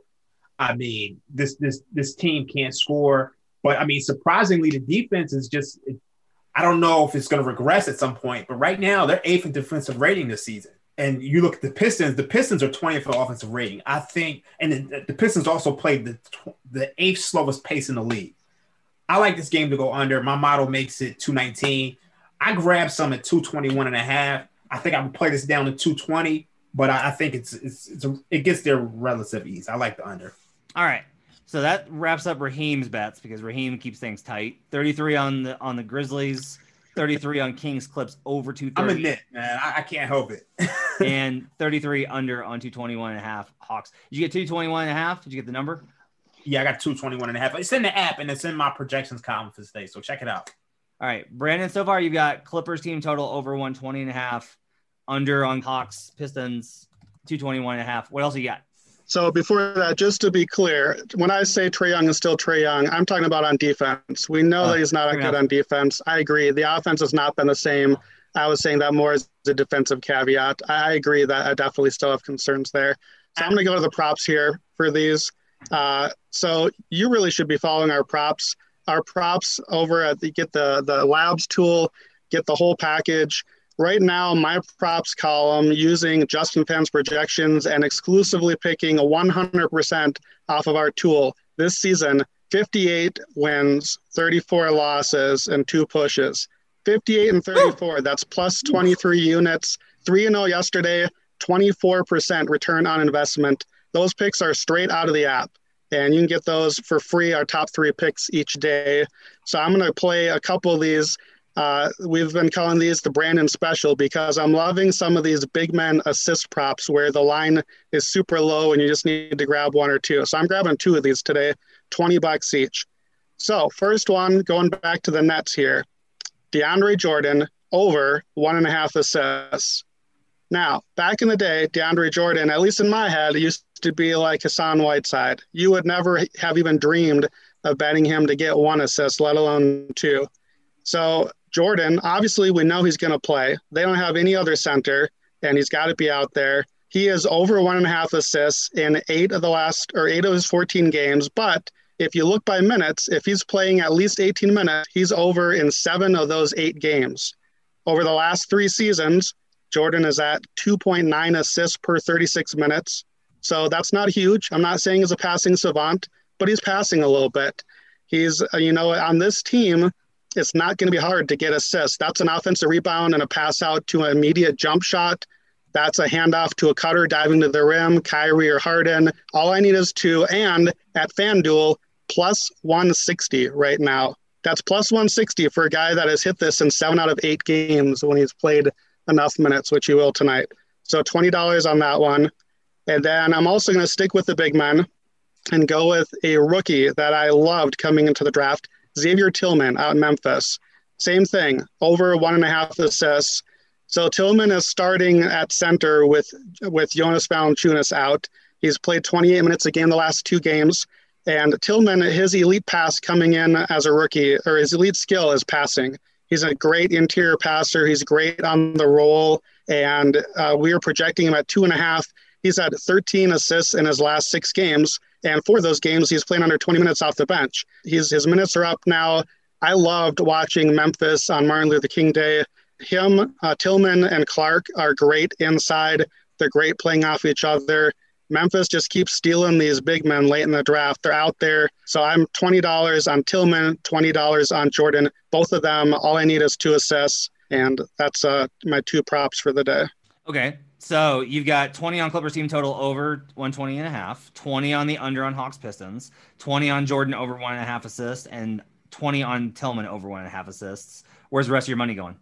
I 0.58 0.76
mean, 0.76 1.22
this 1.30 1.56
this 1.56 1.82
this 1.92 2.16
team 2.16 2.46
can't 2.48 2.76
score. 2.76 3.36
But 3.64 3.80
I 3.80 3.86
mean, 3.86 4.02
surprisingly, 4.02 4.70
the 4.70 4.80
defense 4.80 5.34
is 5.34 5.48
just. 5.48 5.80
I 6.56 6.64
don't 6.64 6.80
know 6.80 7.08
if 7.08 7.16
it's 7.16 7.28
going 7.28 7.42
to 7.42 7.48
regress 7.48 7.88
at 7.88 8.00
some 8.00 8.16
point, 8.16 8.48
but 8.48 8.56
right 8.56 8.80
now 8.80 9.06
they're 9.06 9.22
eighth 9.24 9.46
in 9.46 9.52
defensive 9.52 10.02
rating 10.02 10.28
this 10.28 10.44
season. 10.44 10.72
And 10.98 11.22
you 11.22 11.42
look 11.42 11.56
at 11.56 11.62
the 11.62 11.72
Pistons; 11.72 12.16
the 12.16 12.24
Pistons 12.24 12.64
are 12.64 12.70
20th 12.70 13.04
for 13.04 13.16
offensive 13.16 13.52
rating. 13.52 13.82
I 13.86 14.00
think, 14.00 14.44
and 14.60 14.74
the, 14.74 15.06
the 15.08 15.14
Pistons 15.14 15.48
also 15.48 15.72
played 15.72 16.06
the 16.06 16.18
the 16.72 16.92
eighth 16.98 17.20
slowest 17.22 17.64
pace 17.64 17.88
in 17.90 17.96
the 17.96 18.04
league. 18.04 18.36
I 19.08 19.18
like 19.18 19.38
this 19.38 19.50
game 19.50 19.70
to 19.72 19.78
go 19.78 19.92
under. 19.92 20.22
My 20.22 20.36
model 20.36 20.70
makes 20.70 21.02
it 21.02 21.20
219. 21.20 21.98
I 22.42 22.54
grabbed 22.54 22.92
some 22.92 23.12
at 23.12 23.24
221 23.24 23.88
and 23.88 23.96
a 23.96 24.00
half. 24.00 24.48
I 24.70 24.78
think 24.78 24.96
I 24.96 25.02
would 25.02 25.14
play 25.14 25.30
this 25.30 25.46
down 25.46 25.66
to 25.66 25.72
220, 25.72 26.48
but 26.74 26.90
I, 26.90 27.08
I 27.08 27.12
think 27.12 27.34
it's 27.34 27.54
it's, 27.54 27.88
it's 27.88 28.06
a, 28.06 28.18
it 28.30 28.40
gets 28.40 28.62
there 28.62 28.78
relative 28.78 29.48
ease. 29.48 29.68
I 29.68 29.76
like 29.76 29.98
the 29.98 30.08
under. 30.08 30.36
All 30.76 30.86
right. 30.86 31.04
So 31.50 31.62
that 31.62 31.88
wraps 31.90 32.28
up 32.28 32.40
Raheem's 32.42 32.90
bets 32.90 33.20
because 33.20 33.42
Raheem 33.42 33.80
keeps 33.80 33.98
things 33.98 34.22
tight. 34.22 34.58
33 34.70 35.16
on 35.16 35.42
the 35.42 35.60
on 35.60 35.76
the 35.76 35.82
Grizzlies, 35.82 36.60
33 36.94 37.40
on 37.40 37.54
Kings 37.56 37.88
Clips 37.88 38.18
over 38.24 38.54
230. 38.54 38.92
I'm 38.92 38.96
a 38.96 39.02
nit, 39.02 39.20
man. 39.32 39.60
I, 39.60 39.80
I 39.80 39.82
can't 39.82 40.08
help 40.08 40.30
it. 40.30 40.48
and 41.04 41.48
33 41.58 42.06
under 42.06 42.44
on 42.44 42.60
221 42.60 43.14
and 43.14 43.20
a 43.20 43.24
half 43.24 43.52
Hawks. 43.58 43.90
Did 44.12 44.20
you 44.20 44.24
get 44.24 44.32
221 44.32 44.84
and 44.84 44.92
a 44.92 44.94
half? 44.94 45.24
Did 45.24 45.34
you 45.34 45.42
get 45.42 45.48
the 45.48 45.52
number? 45.52 45.84
Yeah, 46.44 46.62
I 46.62 46.66
got 46.66 46.82
221 46.82 47.30
and 47.30 47.36
a 47.36 47.42
half. 47.42 47.58
It's 47.58 47.74
in 47.74 47.82
the 47.82 47.98
app 47.98 48.20
and 48.20 48.30
it's 48.30 48.46
in 48.46 48.56
my 48.56 48.70
projections 48.70 49.20
column 49.20 49.50
for 49.50 49.64
today. 49.64 49.88
So 49.88 50.02
check 50.02 50.22
it 50.22 50.28
out. 50.28 50.52
All 51.02 51.08
right, 51.08 51.28
Brandon, 51.32 51.70
so 51.70 51.84
far 51.84 52.00
you've 52.00 52.14
got 52.14 52.44
Clippers 52.44 52.82
team 52.82 53.02
total 53.02 53.26
over 53.26 53.54
120 53.54 54.02
and 54.02 54.12
a 54.12 54.14
half, 54.14 54.56
under 55.08 55.44
on 55.44 55.64
Hawks, 55.64 56.12
Pistons 56.16 56.88
221 57.26 57.80
and 57.80 57.82
a 57.82 57.92
half. 57.92 58.12
What 58.12 58.22
else 58.22 58.36
you 58.36 58.44
got? 58.44 58.62
So 59.10 59.32
before 59.32 59.74
that, 59.74 59.98
just 59.98 60.22
to 60.22 60.30
be 60.30 60.46
clear, 60.46 61.00
when 61.16 61.32
I 61.32 61.42
say 61.42 61.68
Trae 61.68 61.90
Young 61.90 62.08
is 62.08 62.18
still 62.18 62.38
Trae 62.38 62.62
Young, 62.62 62.88
I'm 62.90 63.08
talking 63.08 63.26
about 63.26 63.44
on 63.44 63.58
defense. 63.58 64.30
We 64.30 64.44
know 64.44 64.66
Oh, 64.66 64.68
that 64.70 64.78
he's 64.78 64.94
not 64.94 65.12
fair 65.12 65.20
good 65.20 65.34
on 65.36 65.48
defense. 65.48 66.00
I 66.06 66.20
agree. 66.20 66.52
The 66.52 66.78
offense 66.78 67.02
has 67.02 67.12
not 67.12 67.36
been 67.36 67.48
the 67.48 67.56
same. 67.56 67.98
I 68.36 68.46
was 68.46 68.62
saying 68.62 68.78
that 68.80 68.94
more 68.94 69.14
as 69.14 69.28
a 69.48 69.54
defensive 69.56 70.02
caveat. 70.02 70.62
I 70.70 70.94
agree 70.94 71.26
that 71.26 71.48
I 71.48 71.56
definitely 71.56 71.90
still 71.90 72.12
have 72.12 72.22
concerns 72.22 72.70
there. 72.70 72.96
So 73.36 73.46
I'm 73.46 73.50
going 73.52 73.66
to 73.66 73.70
go 73.72 73.74
to 73.74 73.82
the 73.82 73.90
props 73.90 74.24
here 74.26 74.60
for 74.78 74.92
these. 74.92 75.32
Uh, 75.72 76.10
so 76.30 76.70
you 76.92 77.10
really 77.10 77.32
should 77.32 77.48
be 77.48 77.58
following 77.58 77.90
our 77.90 78.04
props. 78.04 78.56
Our 78.88 79.02
props 79.02 79.60
over 79.70 80.04
at 80.04 80.20
the 80.20 80.32
get 80.32 80.52
the 80.52 80.84
the 80.86 81.04
labs 81.04 81.48
tool, 81.48 81.92
get 82.30 82.46
the 82.46 82.56
whole 82.56 82.76
package. 82.78 83.44
Right 83.80 84.02
now, 84.02 84.36
my 84.36 84.60
props 84.78 85.16
column 85.16 85.72
using 85.72 86.28
Justin 86.28 86.66
Phan's 86.66 86.90
projections 86.90 87.66
and 87.66 87.82
exclusively 87.82 88.58
picking 88.58 89.00
a 89.00 89.02
100% 89.02 90.18
off 90.50 90.68
of 90.68 90.76
our 90.76 90.92
tool 90.92 91.34
this 91.56 91.78
season 91.78 92.22
58 92.52 93.20
wins, 93.36 93.98
34 94.16 94.72
losses, 94.72 95.48
and 95.48 95.66
two 95.66 95.86
pushes. 95.86 96.46
58 96.84 97.30
and 97.30 97.44
34, 97.44 98.02
that's 98.02 98.26
plus 98.26 98.62
23 98.64 99.18
units. 99.18 99.78
3 100.06 100.24
0 100.28 100.46
yesterday, 100.46 101.08
24% 101.40 102.50
return 102.50 102.86
on 102.86 103.00
investment. 103.00 103.66
Those 103.94 104.14
picks 104.14 104.42
are 104.42 104.54
straight 104.54 104.92
out 104.92 105.08
of 105.08 105.14
the 105.14 105.26
app, 105.26 105.52
and 105.94 106.14
you 106.14 106.20
can 106.20 106.28
get 106.28 106.44
those 106.44 106.80
for 106.80 107.00
free, 107.00 107.32
our 107.32 107.46
top 107.46 107.70
three 107.70 107.94
picks 107.94 108.30
each 108.34 108.54
day. 108.56 109.06
So 109.46 109.58
I'm 109.58 109.74
going 109.74 109.86
to 109.86 109.94
play 109.94 110.28
a 110.28 110.40
couple 110.40 110.74
of 110.74 110.82
these. 110.82 111.18
Uh, 111.60 111.90
we've 112.08 112.32
been 112.32 112.50
calling 112.50 112.80
these 112.80 113.02
the 113.02 113.10
Brandon 113.10 113.46
special 113.46 113.94
because 113.94 114.38
I'm 114.38 114.54
loving 114.54 114.94
some 114.94 115.18
of 115.18 115.26
these 115.26 115.46
big 115.46 115.74
men 115.74 116.02
assist 116.06 116.50
props 116.50 116.90
where 116.90 117.12
the 117.12 117.20
line 117.20 117.62
is 117.92 118.08
super 118.08 118.40
low 118.40 118.72
and 118.72 118.82
you 118.82 118.88
just 118.88 119.04
need 119.04 119.38
to 119.38 119.46
grab 119.46 119.76
one 119.76 119.90
or 119.90 120.00
two. 120.00 120.26
So 120.26 120.38
I'm 120.38 120.48
grabbing 120.48 120.78
two 120.78 120.96
of 120.96 121.04
these 121.04 121.22
today, 121.22 121.54
20 121.90 122.18
bucks 122.20 122.54
each. 122.54 122.86
So, 123.36 123.68
first 123.76 124.10
one, 124.10 124.40
going 124.40 124.70
back 124.70 125.02
to 125.02 125.12
the 125.12 125.22
Nets 125.22 125.54
here 125.54 125.84
DeAndre 126.54 126.98
Jordan 126.98 127.46
over 127.74 128.24
one 128.36 128.56
and 128.56 128.66
a 128.66 128.72
half 128.72 128.96
assists. 128.96 129.84
Now, 130.50 130.82
back 130.96 131.22
in 131.22 131.28
the 131.28 131.36
day, 131.36 131.68
DeAndre 131.74 132.10
Jordan, 132.10 132.50
at 132.50 132.62
least 132.62 132.80
in 132.80 132.90
my 132.90 133.10
head, 133.10 133.36
used 133.36 133.66
to 133.82 133.92
be 133.92 134.16
like 134.16 134.44
Hassan 134.44 134.82
Whiteside. 134.82 135.42
You 135.52 135.72
would 135.72 135.86
never 135.86 136.22
have 136.38 136.58
even 136.58 136.78
dreamed 136.78 137.28
of 137.66 137.78
betting 137.78 138.06
him 138.06 138.28
to 138.28 138.36
get 138.38 138.56
one 138.56 138.80
assist, 138.80 139.20
let 139.20 139.36
alone 139.36 139.90
two. 139.96 140.26
So, 140.86 141.30
Jordan, 141.52 142.00
obviously, 142.04 142.52
we 142.52 142.64
know 142.64 142.84
he's 142.84 142.98
going 142.98 143.12
to 143.12 143.20
play. 143.20 143.58
They 143.72 143.82
don't 143.82 143.96
have 143.96 144.16
any 144.16 144.36
other 144.36 144.56
center, 144.56 145.10
and 145.42 145.58
he's 145.58 145.70
got 145.70 145.88
to 145.88 145.96
be 145.96 146.10
out 146.10 146.34
there. 146.34 146.66
He 146.90 147.08
is 147.08 147.26
over 147.26 147.62
one 147.62 147.78
and 147.78 147.86
a 147.86 147.90
half 147.90 148.14
assists 148.14 148.72
in 148.74 149.02
eight 149.10 149.32
of 149.32 149.42
the 149.42 149.50
last, 149.50 149.92
or 149.96 150.08
eight 150.08 150.26
of 150.26 150.34
his 150.34 150.46
14 150.46 150.90
games. 150.90 151.30
But 151.30 151.70
if 152.00 152.16
you 152.16 152.26
look 152.26 152.46
by 152.46 152.62
minutes, 152.62 153.10
if 153.10 153.26
he's 153.26 153.44
playing 153.44 153.80
at 153.80 153.94
least 153.94 154.20
18 154.20 154.54
minutes, 154.54 154.90
he's 154.94 155.12
over 155.12 155.54
in 155.54 155.72
seven 155.72 156.16
of 156.16 156.30
those 156.30 156.54
eight 156.58 156.80
games. 156.80 157.36
Over 157.86 158.04
the 158.04 158.12
last 158.12 158.50
three 158.50 158.68
seasons, 158.68 159.34
Jordan 159.72 160.06
is 160.06 160.20
at 160.20 160.42
2.9 160.56 161.38
assists 161.38 161.78
per 161.78 162.00
36 162.00 162.56
minutes. 162.56 163.06
So 163.42 163.70
that's 163.70 163.94
not 163.94 164.10
huge. 164.10 164.50
I'm 164.52 164.62
not 164.62 164.82
saying 164.82 165.02
he's 165.02 165.12
a 165.12 165.18
passing 165.18 165.56
savant, 165.56 166.10
but 166.38 166.48
he's 166.48 166.62
passing 166.62 167.04
a 167.04 167.08
little 167.08 167.30
bit. 167.30 167.64
He's, 168.08 168.42
uh, 168.42 168.58
you 168.58 168.74
know, 168.74 168.94
on 168.94 169.20
this 169.20 169.44
team, 169.44 169.92
it's 170.36 170.56
not 170.56 170.78
going 170.78 170.88
to 170.88 170.92
be 170.92 170.98
hard 170.98 171.30
to 171.30 171.36
get 171.36 171.54
assists. 171.54 171.98
That's 171.98 172.22
an 172.22 172.30
offensive 172.30 172.70
rebound 172.70 173.14
and 173.14 173.24
a 173.24 173.28
pass 173.28 173.62
out 173.62 173.86
to 173.88 174.04
an 174.04 174.16
immediate 174.16 174.56
jump 174.56 174.84
shot. 174.84 175.26
That's 175.74 176.00
a 176.00 176.08
handoff 176.08 176.56
to 176.56 176.70
a 176.70 176.76
cutter 176.76 177.08
diving 177.08 177.42
to 177.42 177.50
the 177.50 177.64
rim, 177.64 178.02
Kyrie 178.02 178.50
or 178.50 178.60
Harden. 178.60 179.12
All 179.34 179.52
I 179.52 179.60
need 179.60 179.76
is 179.76 179.94
two. 179.94 180.26
And 180.26 180.74
at 180.96 181.14
FanDuel, 181.14 181.76
plus 182.10 182.50
160 182.62 183.50
right 183.50 183.80
now. 183.80 184.16
That's 184.44 184.62
plus 184.62 184.92
160 184.92 185.50
for 185.50 185.66
a 185.66 185.70
guy 185.70 185.94
that 185.94 186.08
has 186.08 186.24
hit 186.24 186.40
this 186.40 186.62
in 186.62 186.72
seven 186.72 187.00
out 187.00 187.10
of 187.10 187.20
eight 187.24 187.44
games 187.44 188.04
when 188.04 188.18
he's 188.18 188.34
played 188.34 188.70
enough 189.08 189.38
minutes, 189.38 189.72
which 189.72 189.88
he 189.88 189.94
will 189.94 190.14
tonight. 190.14 190.48
So 190.84 191.04
$20 191.04 191.70
on 191.70 191.80
that 191.80 192.00
one. 192.00 192.32
And 192.88 193.04
then 193.04 193.34
I'm 193.34 193.48
also 193.48 193.72
going 193.72 193.84
to 193.84 193.92
stick 193.92 194.14
with 194.14 194.26
the 194.26 194.36
big 194.36 194.56
men 194.56 194.88
and 195.52 195.68
go 195.68 195.88
with 195.88 196.10
a 196.24 196.38
rookie 196.38 196.90
that 196.90 197.14
I 197.14 197.30
loved 197.30 197.78
coming 197.78 198.08
into 198.08 198.24
the 198.24 198.32
draft, 198.32 198.68
Xavier 198.98 199.32
Tillman 199.32 199.78
out 199.78 199.94
in 199.94 200.00
Memphis. 200.00 200.60
Same 200.98 201.26
thing, 201.26 201.62
over 201.82 202.18
one 202.18 202.36
and 202.36 202.44
a 202.44 202.50
half 202.50 202.78
assists. 202.80 203.44
So 203.88 204.08
Tillman 204.10 204.52
is 204.52 204.68
starting 204.68 205.24
at 205.24 205.52
center 205.52 206.06
with 206.06 206.30
with 206.62 206.92
Jonas 206.92 207.28
Valanciunas 207.28 207.92
out. 207.92 208.28
He's 208.60 208.78
played 208.78 209.04
28 209.04 209.42
minutes 209.42 209.66
a 209.66 209.72
game 209.72 209.90
the 209.90 209.96
last 209.96 210.26
two 210.26 210.40
games. 210.40 210.86
And 211.26 211.60
Tillman, 211.62 212.02
his 212.02 212.34
elite 212.34 212.66
pass 212.66 213.00
coming 213.00 213.34
in 213.34 213.56
as 213.56 213.86
a 213.86 213.94
rookie, 213.94 214.38
or 214.46 214.58
his 214.58 214.74
elite 214.74 214.96
skill 214.96 215.32
is 215.32 215.44
passing. 215.44 215.98
He's 216.28 216.44
a 216.44 216.56
great 216.56 216.92
interior 216.92 217.38
passer. 217.38 217.88
He's 217.88 218.04
great 218.04 218.44
on 218.44 218.74
the 218.74 218.88
roll. 218.88 219.42
And 219.68 220.24
uh, 220.36 220.56
we 220.58 220.72
are 220.72 220.80
projecting 220.80 221.28
him 221.28 221.34
at 221.34 221.48
two 221.48 221.64
and 221.64 221.74
a 221.74 221.78
half. 221.78 222.08
He's 222.44 222.58
had 222.58 222.74
13 222.74 223.32
assists 223.32 223.74
in 223.74 223.86
his 223.86 224.00
last 224.00 224.30
six 224.30 224.54
games. 224.54 225.00
And 225.24 225.44
for 225.46 225.62
those 225.62 225.80
games, 225.80 226.10
he's 226.10 226.24
playing 226.24 226.44
under 226.44 226.58
20 226.58 226.80
minutes 226.80 227.02
off 227.02 227.16
the 227.16 227.26
bench. 227.26 227.66
He's, 227.84 228.10
his 228.10 228.28
minutes 228.28 228.56
are 228.56 228.66
up 228.66 228.80
now. 228.86 229.24
I 229.62 229.74
loved 229.74 230.20
watching 230.20 230.74
Memphis 230.74 231.30
on 231.30 231.48
Martin 231.48 231.70
Luther 231.70 231.88
King 231.88 232.12
Day. 232.12 232.44
Him, 232.80 233.36
uh, 233.44 233.56
Tillman, 233.60 234.06
and 234.06 234.26
Clark 234.26 234.68
are 234.78 234.94
great 234.94 235.34
inside. 235.40 236.06
They're 236.38 236.50
great 236.50 236.78
playing 236.80 237.04
off 237.04 237.26
each 237.26 237.44
other. 237.44 237.92
Memphis 238.30 238.68
just 238.68 238.90
keeps 238.90 239.14
stealing 239.14 239.58
these 239.58 239.82
big 239.82 240.06
men 240.06 240.28
late 240.28 240.44
in 240.44 240.52
the 240.52 240.64
draft. 240.64 241.02
They're 241.02 241.12
out 241.12 241.38
there. 241.40 241.70
So 241.86 242.04
I'm 242.04 242.26
$20 242.28 243.12
on 243.12 243.24
Tillman, 243.24 243.78
$20 243.84 244.56
on 244.56 244.70
Jordan. 244.70 245.10
Both 245.32 245.52
of 245.52 245.62
them, 245.62 245.94
all 245.94 246.18
I 246.18 246.26
need 246.26 246.42
is 246.42 246.56
two 246.56 246.76
assists. 246.76 247.30
And 247.50 247.82
that's 247.98 248.24
uh, 248.24 248.48
my 248.64 248.82
two 248.86 249.02
props 249.02 249.40
for 249.40 249.52
the 249.52 249.64
day. 249.64 249.86
Okay. 250.28 250.58
So 250.80 251.22
you've 251.22 251.46
got 251.46 251.74
20 251.74 252.00
on 252.00 252.10
Clippers 252.10 252.34
team 252.34 252.48
total 252.48 252.74
over 252.74 253.26
120 253.36 253.78
and 253.78 253.88
a 253.88 253.92
half, 253.92 254.34
20 254.34 254.74
on 254.74 254.88
the 254.88 254.98
under 254.98 255.26
on 255.26 255.34
Hawks 255.34 255.58
Pistons, 255.58 256.12
20 256.40 256.70
on 256.70 256.86
Jordan 256.86 257.14
over 257.14 257.36
one 257.36 257.54
and 257.54 257.62
a 257.62 257.66
half 257.66 257.84
assists, 257.84 258.26
and 258.28 258.64
20 258.92 259.22
on 259.22 259.52
Tillman 259.52 259.86
over 259.86 260.08
one 260.08 260.20
and 260.20 260.28
a 260.28 260.32
half 260.32 260.48
assists. 260.48 261.04
Where's 261.30 261.48
the 261.48 261.54
rest 261.54 261.66
of 261.66 261.70
your 261.70 261.78
money 261.78 261.96
going? 261.96 262.16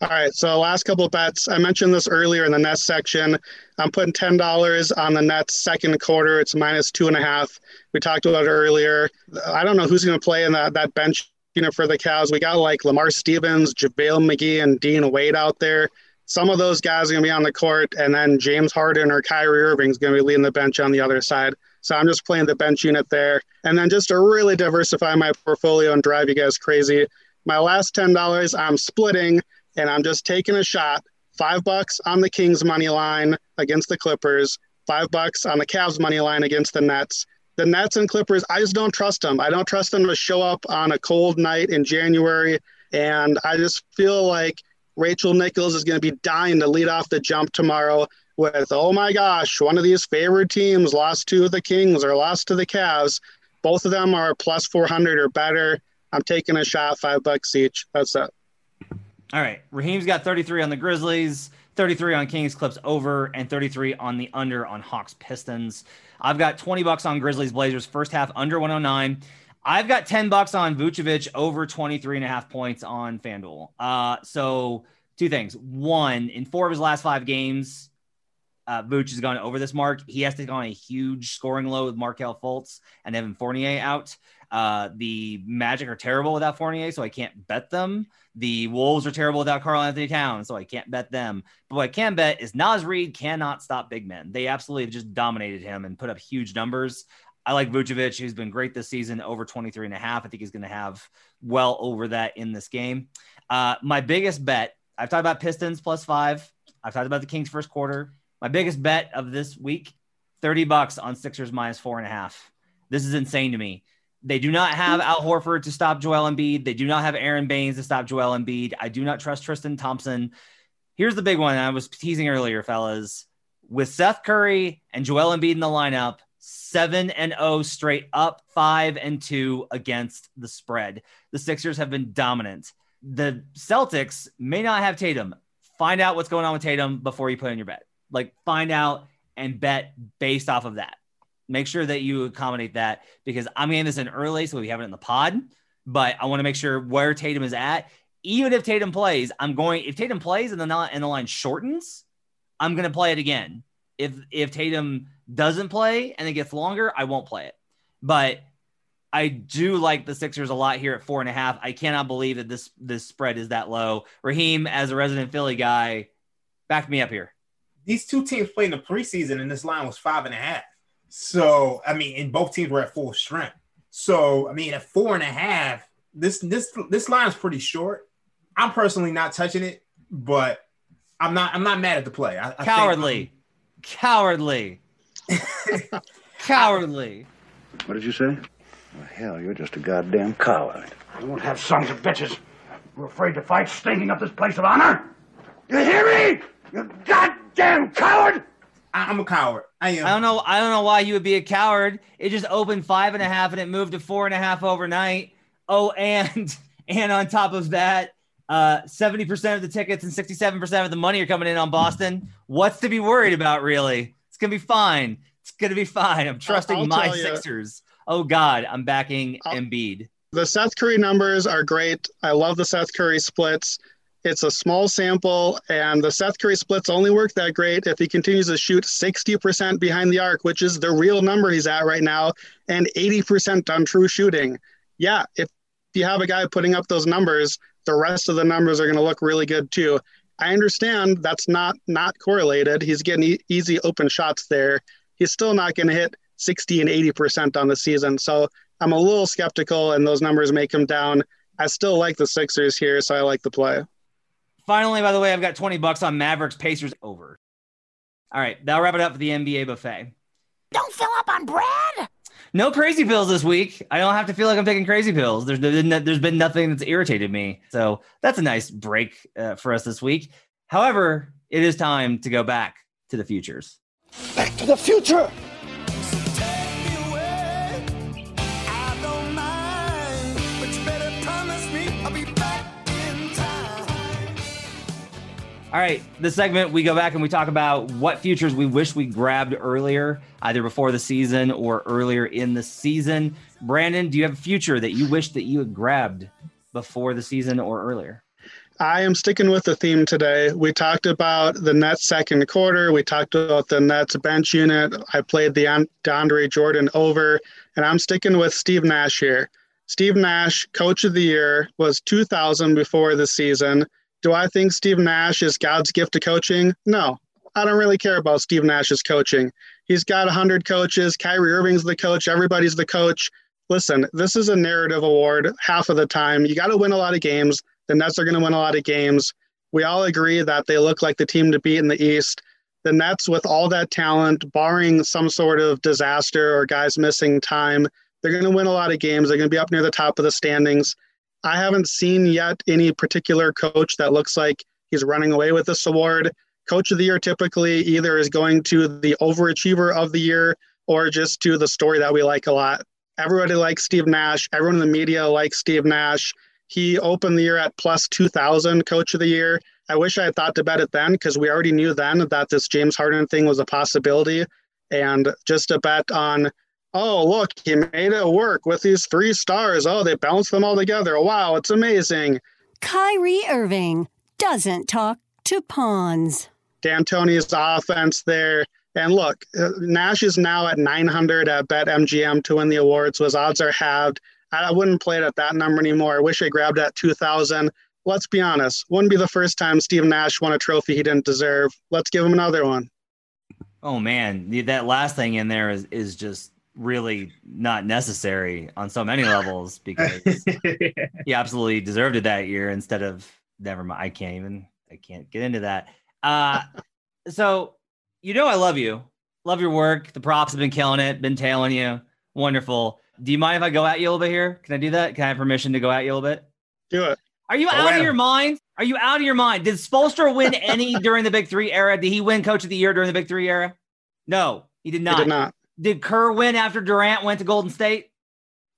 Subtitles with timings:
[0.00, 1.48] All right, so last couple of bets.
[1.48, 3.38] I mentioned this earlier in the Nets section.
[3.78, 6.40] I'm putting ten dollars on the Nets second quarter.
[6.40, 7.60] It's minus two and a half.
[7.92, 9.08] We talked about it earlier.
[9.46, 11.30] I don't know who's going to play in that that bench.
[11.54, 15.36] You know, for the Cavs, we got like Lamar Stevens, JaVale McGee, and Dean Wade
[15.36, 15.88] out there.
[16.26, 19.10] Some of those guys are going to be on the court, and then James Harden
[19.10, 21.54] or Kyrie Irving is going to be leading the bench on the other side.
[21.82, 25.32] So I'm just playing the bench unit there, and then just to really diversify my
[25.44, 27.06] portfolio and drive you guys crazy.
[27.44, 29.42] My last ten dollars, I'm splitting
[29.76, 31.04] and I'm just taking a shot.
[31.36, 34.58] Five bucks on the Kings money line against the Clippers.
[34.86, 37.26] Five bucks on the Cavs money line against the Nets.
[37.56, 39.40] The Nets and Clippers, I just don't trust them.
[39.40, 42.58] I don't trust them to show up on a cold night in January.
[42.92, 44.56] And I just feel like
[44.96, 48.92] Rachel Nichols is going to be dying to lead off the jump tomorrow with, oh
[48.92, 52.66] my gosh, one of these favored teams lost to the Kings or lost to the
[52.66, 53.20] Cavs.
[53.62, 55.80] Both of them are plus 400 or better.
[56.12, 57.86] I'm taking a shot, five bucks each.
[57.92, 58.30] That's it.
[59.32, 59.62] All right.
[59.72, 64.30] Raheem's got 33 on the Grizzlies, 33 on Kings Clips over, and 33 on the
[64.32, 65.84] under on Hawks Pistons.
[66.20, 69.22] I've got 20 bucks on Grizzlies Blazers first half under 109.
[69.64, 73.68] I've got 10 bucks on Vucevic over 23 and a half points on FanDuel.
[73.78, 74.84] Uh, so
[75.16, 75.56] two things.
[75.56, 77.88] One, in four of his last five games,
[78.66, 80.02] uh, has gone over this mark.
[80.06, 83.80] He has to go on a huge scoring low with Markelle Fultz and Evan Fournier
[83.80, 84.16] out.
[84.50, 88.06] Uh, the Magic are terrible without Fournier, so I can't bet them.
[88.36, 91.42] The Wolves are terrible without Karl-Anthony Towns, so I can't bet them.
[91.68, 94.32] But what I can bet is Naz Reid cannot stop big men.
[94.32, 97.04] They absolutely just dominated him and put up huge numbers.
[97.46, 100.24] I like Vucevic, who's been great this season, over 23 and a half.
[100.24, 101.06] I think he's going to have
[101.42, 103.08] well over that in this game.
[103.50, 106.50] Uh, my biggest bet, I've talked about Pistons plus five.
[106.82, 108.12] I've talked about the Kings first quarter.
[108.40, 109.92] My biggest bet of this week,
[110.42, 112.50] 30 bucks on Sixers minus four and a half.
[112.90, 113.84] This is insane to me.
[114.22, 116.64] They do not have Al Horford to stop Joel Embiid.
[116.64, 118.72] They do not have Aaron Baynes to stop Joel Embiid.
[118.80, 120.32] I do not trust Tristan Thompson.
[120.96, 121.56] Here's the big one.
[121.56, 123.26] I was teasing earlier, fellas.
[123.68, 128.98] With Seth Curry and Joel Embiid in the lineup, seven and oh straight up, five
[128.98, 131.02] and two against the spread.
[131.32, 132.72] The Sixers have been dominant.
[133.02, 135.34] The Celtics may not have Tatum.
[135.78, 137.84] Find out what's going on with Tatum before you put in your bet.
[138.10, 140.96] Like, find out and bet based off of that.
[141.48, 144.80] Make sure that you accommodate that because I'm getting this in early, so we have
[144.80, 145.40] it in the pod.
[145.86, 147.90] But I want to make sure where Tatum is at.
[148.22, 149.84] Even if Tatum plays, I'm going.
[149.84, 152.04] If Tatum plays and the and the line shortens,
[152.60, 153.62] I'm going to play it again.
[153.98, 157.54] If if Tatum doesn't play and it gets longer, I won't play it.
[158.02, 158.40] But
[159.12, 161.58] I do like the Sixers a lot here at four and a half.
[161.62, 164.06] I cannot believe that this this spread is that low.
[164.22, 166.08] Raheem, as a resident Philly guy,
[166.68, 167.32] back me up here.
[167.84, 170.64] These two teams played in the preseason, and this line was five and a half.
[171.08, 173.54] So I mean, and both teams were at full strength.
[173.90, 178.08] So I mean, at four and a half, this this this line is pretty short.
[178.56, 180.58] I'm personally not touching it, but
[181.20, 182.36] I'm not I'm not mad at the play.
[182.36, 183.32] I, I cowardly,
[183.84, 184.80] cowardly,
[186.38, 187.26] cowardly.
[187.86, 188.26] What did you say?
[188.26, 190.90] Well, hell, you're just a goddamn coward.
[191.20, 192.38] You won't have sons of bitches.
[192.96, 195.04] You're afraid to fight, stinking up this place of honor.
[195.68, 196.42] You hear me?
[196.72, 198.44] You goddamn coward!
[198.92, 199.64] I, am a coward.
[199.80, 200.06] I am.
[200.06, 200.42] I don't know.
[200.46, 201.98] I don't know why you would be a coward.
[202.18, 204.62] It just opened five and a half and it moved to four and a half
[204.62, 205.32] overnight.
[205.68, 206.56] Oh, and
[206.88, 208.13] and on top of that,
[208.48, 212.28] uh, 70% of the tickets and 67% of the money are coming in on Boston.
[212.46, 214.14] What's to be worried about, really?
[214.28, 215.18] It's gonna be fine.
[215.42, 216.26] It's gonna be fine.
[216.26, 217.82] I'm trusting I'll my Sixers.
[218.06, 220.08] Oh God, I'm backing I'll, Embiid.
[220.32, 222.08] The Seth Curry numbers are great.
[222.22, 223.78] I love the Seth Curry splits.
[224.24, 228.08] It's a small sample, and the Seth Curry splits only work that great if he
[228.08, 232.02] continues to shoot 60% behind the arc, which is the real number he's at right
[232.02, 232.32] now,
[232.68, 234.58] and 80% on true shooting.
[234.96, 235.50] Yeah, if
[235.92, 238.96] you have a guy putting up those numbers, the rest of the numbers are going
[238.96, 240.00] to look really good too.
[240.38, 242.82] I understand that's not not correlated.
[242.82, 244.80] He's getting e- easy open shots there.
[245.16, 248.18] He's still not going to hit 60 and 80% on the season.
[248.18, 248.48] So
[248.80, 251.22] I'm a little skeptical, and those numbers may come down.
[251.58, 253.84] I still like the Sixers here, so I like the play.
[254.66, 257.38] Finally, by the way, I've got 20 bucks on Mavericks Pacers over.
[258.32, 260.12] All right, that'll wrap it up for the NBA buffet.
[260.72, 262.08] Don't fill up on bread.
[262.56, 263.82] No crazy pills this week.
[263.90, 265.44] I don't have to feel like I'm taking crazy pills.
[265.44, 267.62] There's been, there's been nothing that's irritated me.
[267.70, 270.30] So that's a nice break uh, for us this week.
[270.68, 272.76] However, it is time to go back
[273.08, 273.80] to the futures.
[274.36, 275.28] Back to the future.
[285.74, 288.94] All right, this segment we go back and we talk about what futures we wish
[288.94, 293.34] we grabbed earlier, either before the season or earlier in the season.
[293.60, 296.28] Brandon, do you have a future that you wish that you had grabbed
[296.72, 298.22] before the season or earlier?
[298.78, 300.52] I am sticking with the theme today.
[300.52, 302.92] We talked about the Nets second quarter.
[302.92, 304.94] We talked about the Nets bench unit.
[305.12, 307.40] I played the DeAndre Jordan over,
[307.74, 309.50] and I'm sticking with Steve Nash here.
[309.86, 313.86] Steve Nash, coach of the year, was 2000 before the season.
[314.24, 316.74] Do I think Steve Nash is God's gift to coaching?
[316.86, 317.18] No.
[317.54, 319.52] I don't really care about Steve Nash's coaching.
[319.84, 321.14] He's got 100 coaches.
[321.14, 322.26] Kyrie Irving's the coach.
[322.26, 323.30] Everybody's the coach.
[323.68, 326.46] Listen, this is a narrative award half of the time.
[326.46, 327.60] You got to win a lot of games.
[327.86, 329.34] The Nets are going to win a lot of games.
[329.72, 332.40] We all agree that they look like the team to beat in the East.
[332.82, 337.86] The Nets, with all that talent, barring some sort of disaster or guys missing time,
[338.22, 339.28] they're going to win a lot of games.
[339.28, 340.96] They're going to be up near the top of the standings.
[341.44, 345.86] I haven't seen yet any particular coach that looks like he's running away with this
[345.86, 346.32] award.
[346.68, 351.10] Coach of the year typically either is going to the overachiever of the year or
[351.10, 352.82] just to the story that we like a lot.
[353.18, 354.48] Everybody likes Steve Nash.
[354.54, 356.32] Everyone in the media likes Steve Nash.
[356.68, 359.60] He opened the year at plus 2,000 coach of the year.
[359.90, 362.48] I wish I had thought to bet it then because we already knew then that
[362.48, 364.46] this James Harden thing was a possibility.
[364.90, 366.50] And just a bet on
[366.94, 369.86] oh, look, he made it work with these three stars.
[369.86, 371.20] Oh, they bounced them all together.
[371.20, 372.40] Wow, it's amazing.
[372.80, 376.48] Kyrie Irving doesn't talk to pawns.
[376.82, 378.64] D'Antoni's offense there.
[378.94, 383.18] And look, uh, Nash is now at 900 at BetMGM to win the awards.
[383.18, 384.20] So his odds are halved.
[384.52, 386.16] I wouldn't play it at that number anymore.
[386.16, 387.70] I wish I grabbed at 2,000.
[388.06, 388.84] Let's be honest.
[388.88, 391.72] Wouldn't be the first time Steve Nash won a trophy he didn't deserve.
[391.90, 392.88] Let's give him another one.
[393.82, 399.04] Oh man, that last thing in there is is just really not necessary on so
[399.04, 400.22] many levels because
[401.24, 404.02] he absolutely deserved it that year instead of never mind.
[404.02, 405.88] I can't even I can't get into that.
[406.22, 406.62] Uh
[407.28, 407.74] so
[408.22, 409.02] you know I love you.
[409.44, 410.12] Love your work.
[410.12, 412.00] The props have been killing it, been tailing you.
[412.34, 413.00] Wonderful.
[413.22, 414.60] Do you mind if I go at you a little bit here?
[414.62, 415.14] Can I do that?
[415.14, 416.44] Can I have permission to go at you a little bit?
[416.90, 417.18] Do it.
[417.48, 418.58] Are you out of your mind?
[418.78, 419.64] Are you out of your mind?
[419.64, 422.00] Did Spoelstra win any during the Big Three era?
[422.00, 423.76] Did he win Coach of the Year during the Big Three era?
[424.26, 425.18] No, he did not.
[425.18, 425.54] He did not.
[425.80, 428.10] Did Kerr win after Durant went to Golden State?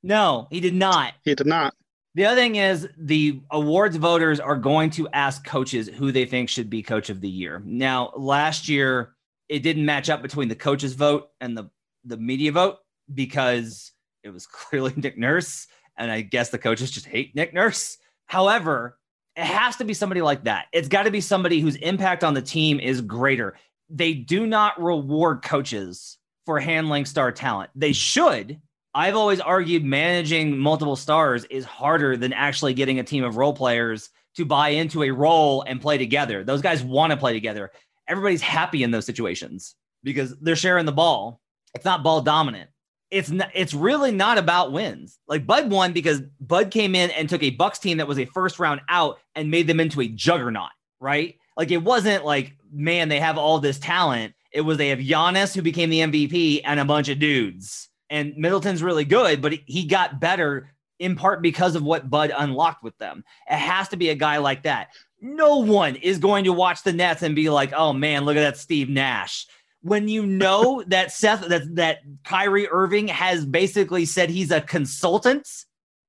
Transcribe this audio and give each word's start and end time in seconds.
No, 0.02 0.46
he 0.50 0.60
did 0.60 0.74
not. 0.74 1.14
He 1.24 1.34
did 1.34 1.46
not. 1.46 1.74
The 2.14 2.24
other 2.24 2.36
thing 2.36 2.56
is 2.56 2.88
the 2.96 3.42
awards 3.50 3.96
voters 3.96 4.40
are 4.40 4.56
going 4.56 4.88
to 4.90 5.08
ask 5.08 5.44
coaches 5.44 5.88
who 5.88 6.12
they 6.12 6.24
think 6.24 6.48
should 6.48 6.70
be 6.70 6.82
coach 6.82 7.10
of 7.10 7.20
the 7.20 7.28
year. 7.28 7.60
Now, 7.64 8.12
last 8.16 8.68
year 8.68 9.14
it 9.48 9.62
didn't 9.62 9.84
match 9.84 10.08
up 10.08 10.22
between 10.22 10.48
the 10.48 10.54
coaches 10.54 10.94
vote 10.94 11.28
and 11.40 11.56
the 11.56 11.70
the 12.04 12.16
media 12.16 12.52
vote 12.52 12.76
because 13.12 13.92
it 14.22 14.30
was 14.30 14.46
clearly 14.46 14.94
Nick 14.96 15.18
Nurse 15.18 15.66
and 15.98 16.10
I 16.10 16.22
guess 16.22 16.48
the 16.48 16.58
coaches 16.58 16.90
just 16.90 17.06
hate 17.06 17.34
Nick 17.34 17.52
Nurse. 17.52 17.98
However, 18.26 18.98
it 19.36 19.44
has 19.44 19.76
to 19.76 19.84
be 19.84 19.92
somebody 19.92 20.22
like 20.22 20.44
that. 20.44 20.66
It's 20.72 20.88
got 20.88 21.02
to 21.02 21.10
be 21.10 21.20
somebody 21.20 21.60
whose 21.60 21.76
impact 21.76 22.24
on 22.24 22.32
the 22.32 22.42
team 22.42 22.80
is 22.80 23.02
greater. 23.02 23.56
They 23.90 24.14
do 24.14 24.46
not 24.46 24.80
reward 24.80 25.42
coaches 25.42 26.16
for 26.46 26.60
handling 26.60 27.04
star 27.04 27.32
talent. 27.32 27.70
They 27.74 27.92
should. 27.92 28.60
I've 28.94 29.16
always 29.16 29.40
argued 29.40 29.84
managing 29.84 30.56
multiple 30.56 30.96
stars 30.96 31.44
is 31.44 31.66
harder 31.66 32.16
than 32.16 32.32
actually 32.32 32.72
getting 32.72 32.98
a 32.98 33.04
team 33.04 33.24
of 33.24 33.36
role 33.36 33.52
players 33.52 34.08
to 34.36 34.46
buy 34.46 34.70
into 34.70 35.02
a 35.02 35.10
role 35.10 35.62
and 35.62 35.82
play 35.82 35.98
together. 35.98 36.44
Those 36.44 36.62
guys 36.62 36.82
want 36.82 37.10
to 37.10 37.16
play 37.18 37.34
together. 37.34 37.72
Everybody's 38.08 38.40
happy 38.40 38.82
in 38.82 38.92
those 38.92 39.04
situations 39.04 39.74
because 40.02 40.34
they're 40.40 40.56
sharing 40.56 40.86
the 40.86 40.92
ball. 40.92 41.40
It's 41.74 41.84
not 41.84 42.02
ball 42.02 42.22
dominant. 42.22 42.70
It's 43.10 43.30
not, 43.30 43.50
it's 43.54 43.74
really 43.74 44.12
not 44.12 44.38
about 44.38 44.72
wins. 44.72 45.18
Like 45.28 45.46
Bud 45.46 45.70
won 45.70 45.92
because 45.92 46.22
Bud 46.40 46.70
came 46.70 46.94
in 46.94 47.10
and 47.10 47.28
took 47.28 47.42
a 47.42 47.50
Bucks 47.50 47.78
team 47.78 47.98
that 47.98 48.08
was 48.08 48.18
a 48.18 48.24
first 48.26 48.58
round 48.58 48.80
out 48.88 49.18
and 49.34 49.50
made 49.50 49.66
them 49.66 49.80
into 49.80 50.00
a 50.00 50.08
juggernaut, 50.08 50.70
right? 51.00 51.36
Like 51.56 51.70
it 51.70 51.82
wasn't 51.82 52.24
like, 52.24 52.56
man, 52.72 53.08
they 53.08 53.20
have 53.20 53.36
all 53.36 53.58
this 53.58 53.78
talent 53.78 54.34
it 54.56 54.62
was 54.62 54.78
they 54.78 54.88
have 54.88 54.98
Giannis 54.98 55.54
who 55.54 55.60
became 55.60 55.90
the 55.90 56.00
MVP 56.00 56.62
and 56.64 56.80
a 56.80 56.84
bunch 56.84 57.10
of 57.10 57.18
dudes. 57.18 57.90
And 58.08 58.34
Middleton's 58.36 58.82
really 58.82 59.04
good, 59.04 59.42
but 59.42 59.52
he 59.66 59.84
got 59.84 60.18
better 60.18 60.72
in 60.98 61.14
part 61.14 61.42
because 61.42 61.76
of 61.76 61.82
what 61.82 62.08
Bud 62.08 62.32
unlocked 62.34 62.82
with 62.82 62.96
them. 62.96 63.22
It 63.50 63.58
has 63.58 63.88
to 63.88 63.98
be 63.98 64.08
a 64.08 64.14
guy 64.14 64.38
like 64.38 64.62
that. 64.62 64.88
No 65.20 65.58
one 65.58 65.96
is 65.96 66.18
going 66.18 66.44
to 66.44 66.54
watch 66.54 66.82
the 66.82 66.92
Nets 66.92 67.22
and 67.22 67.36
be 67.36 67.50
like, 67.50 67.72
"Oh 67.74 67.92
man, 67.92 68.24
look 68.24 68.36
at 68.36 68.40
that 68.40 68.56
Steve 68.56 68.88
Nash." 68.88 69.46
When 69.82 70.08
you 70.08 70.24
know 70.24 70.82
that 70.88 71.12
Seth 71.12 71.46
that 71.48 71.74
that 71.74 71.98
Kyrie 72.24 72.68
Irving 72.68 73.08
has 73.08 73.44
basically 73.44 74.06
said 74.06 74.30
he's 74.30 74.50
a 74.50 74.62
consultant 74.62 75.48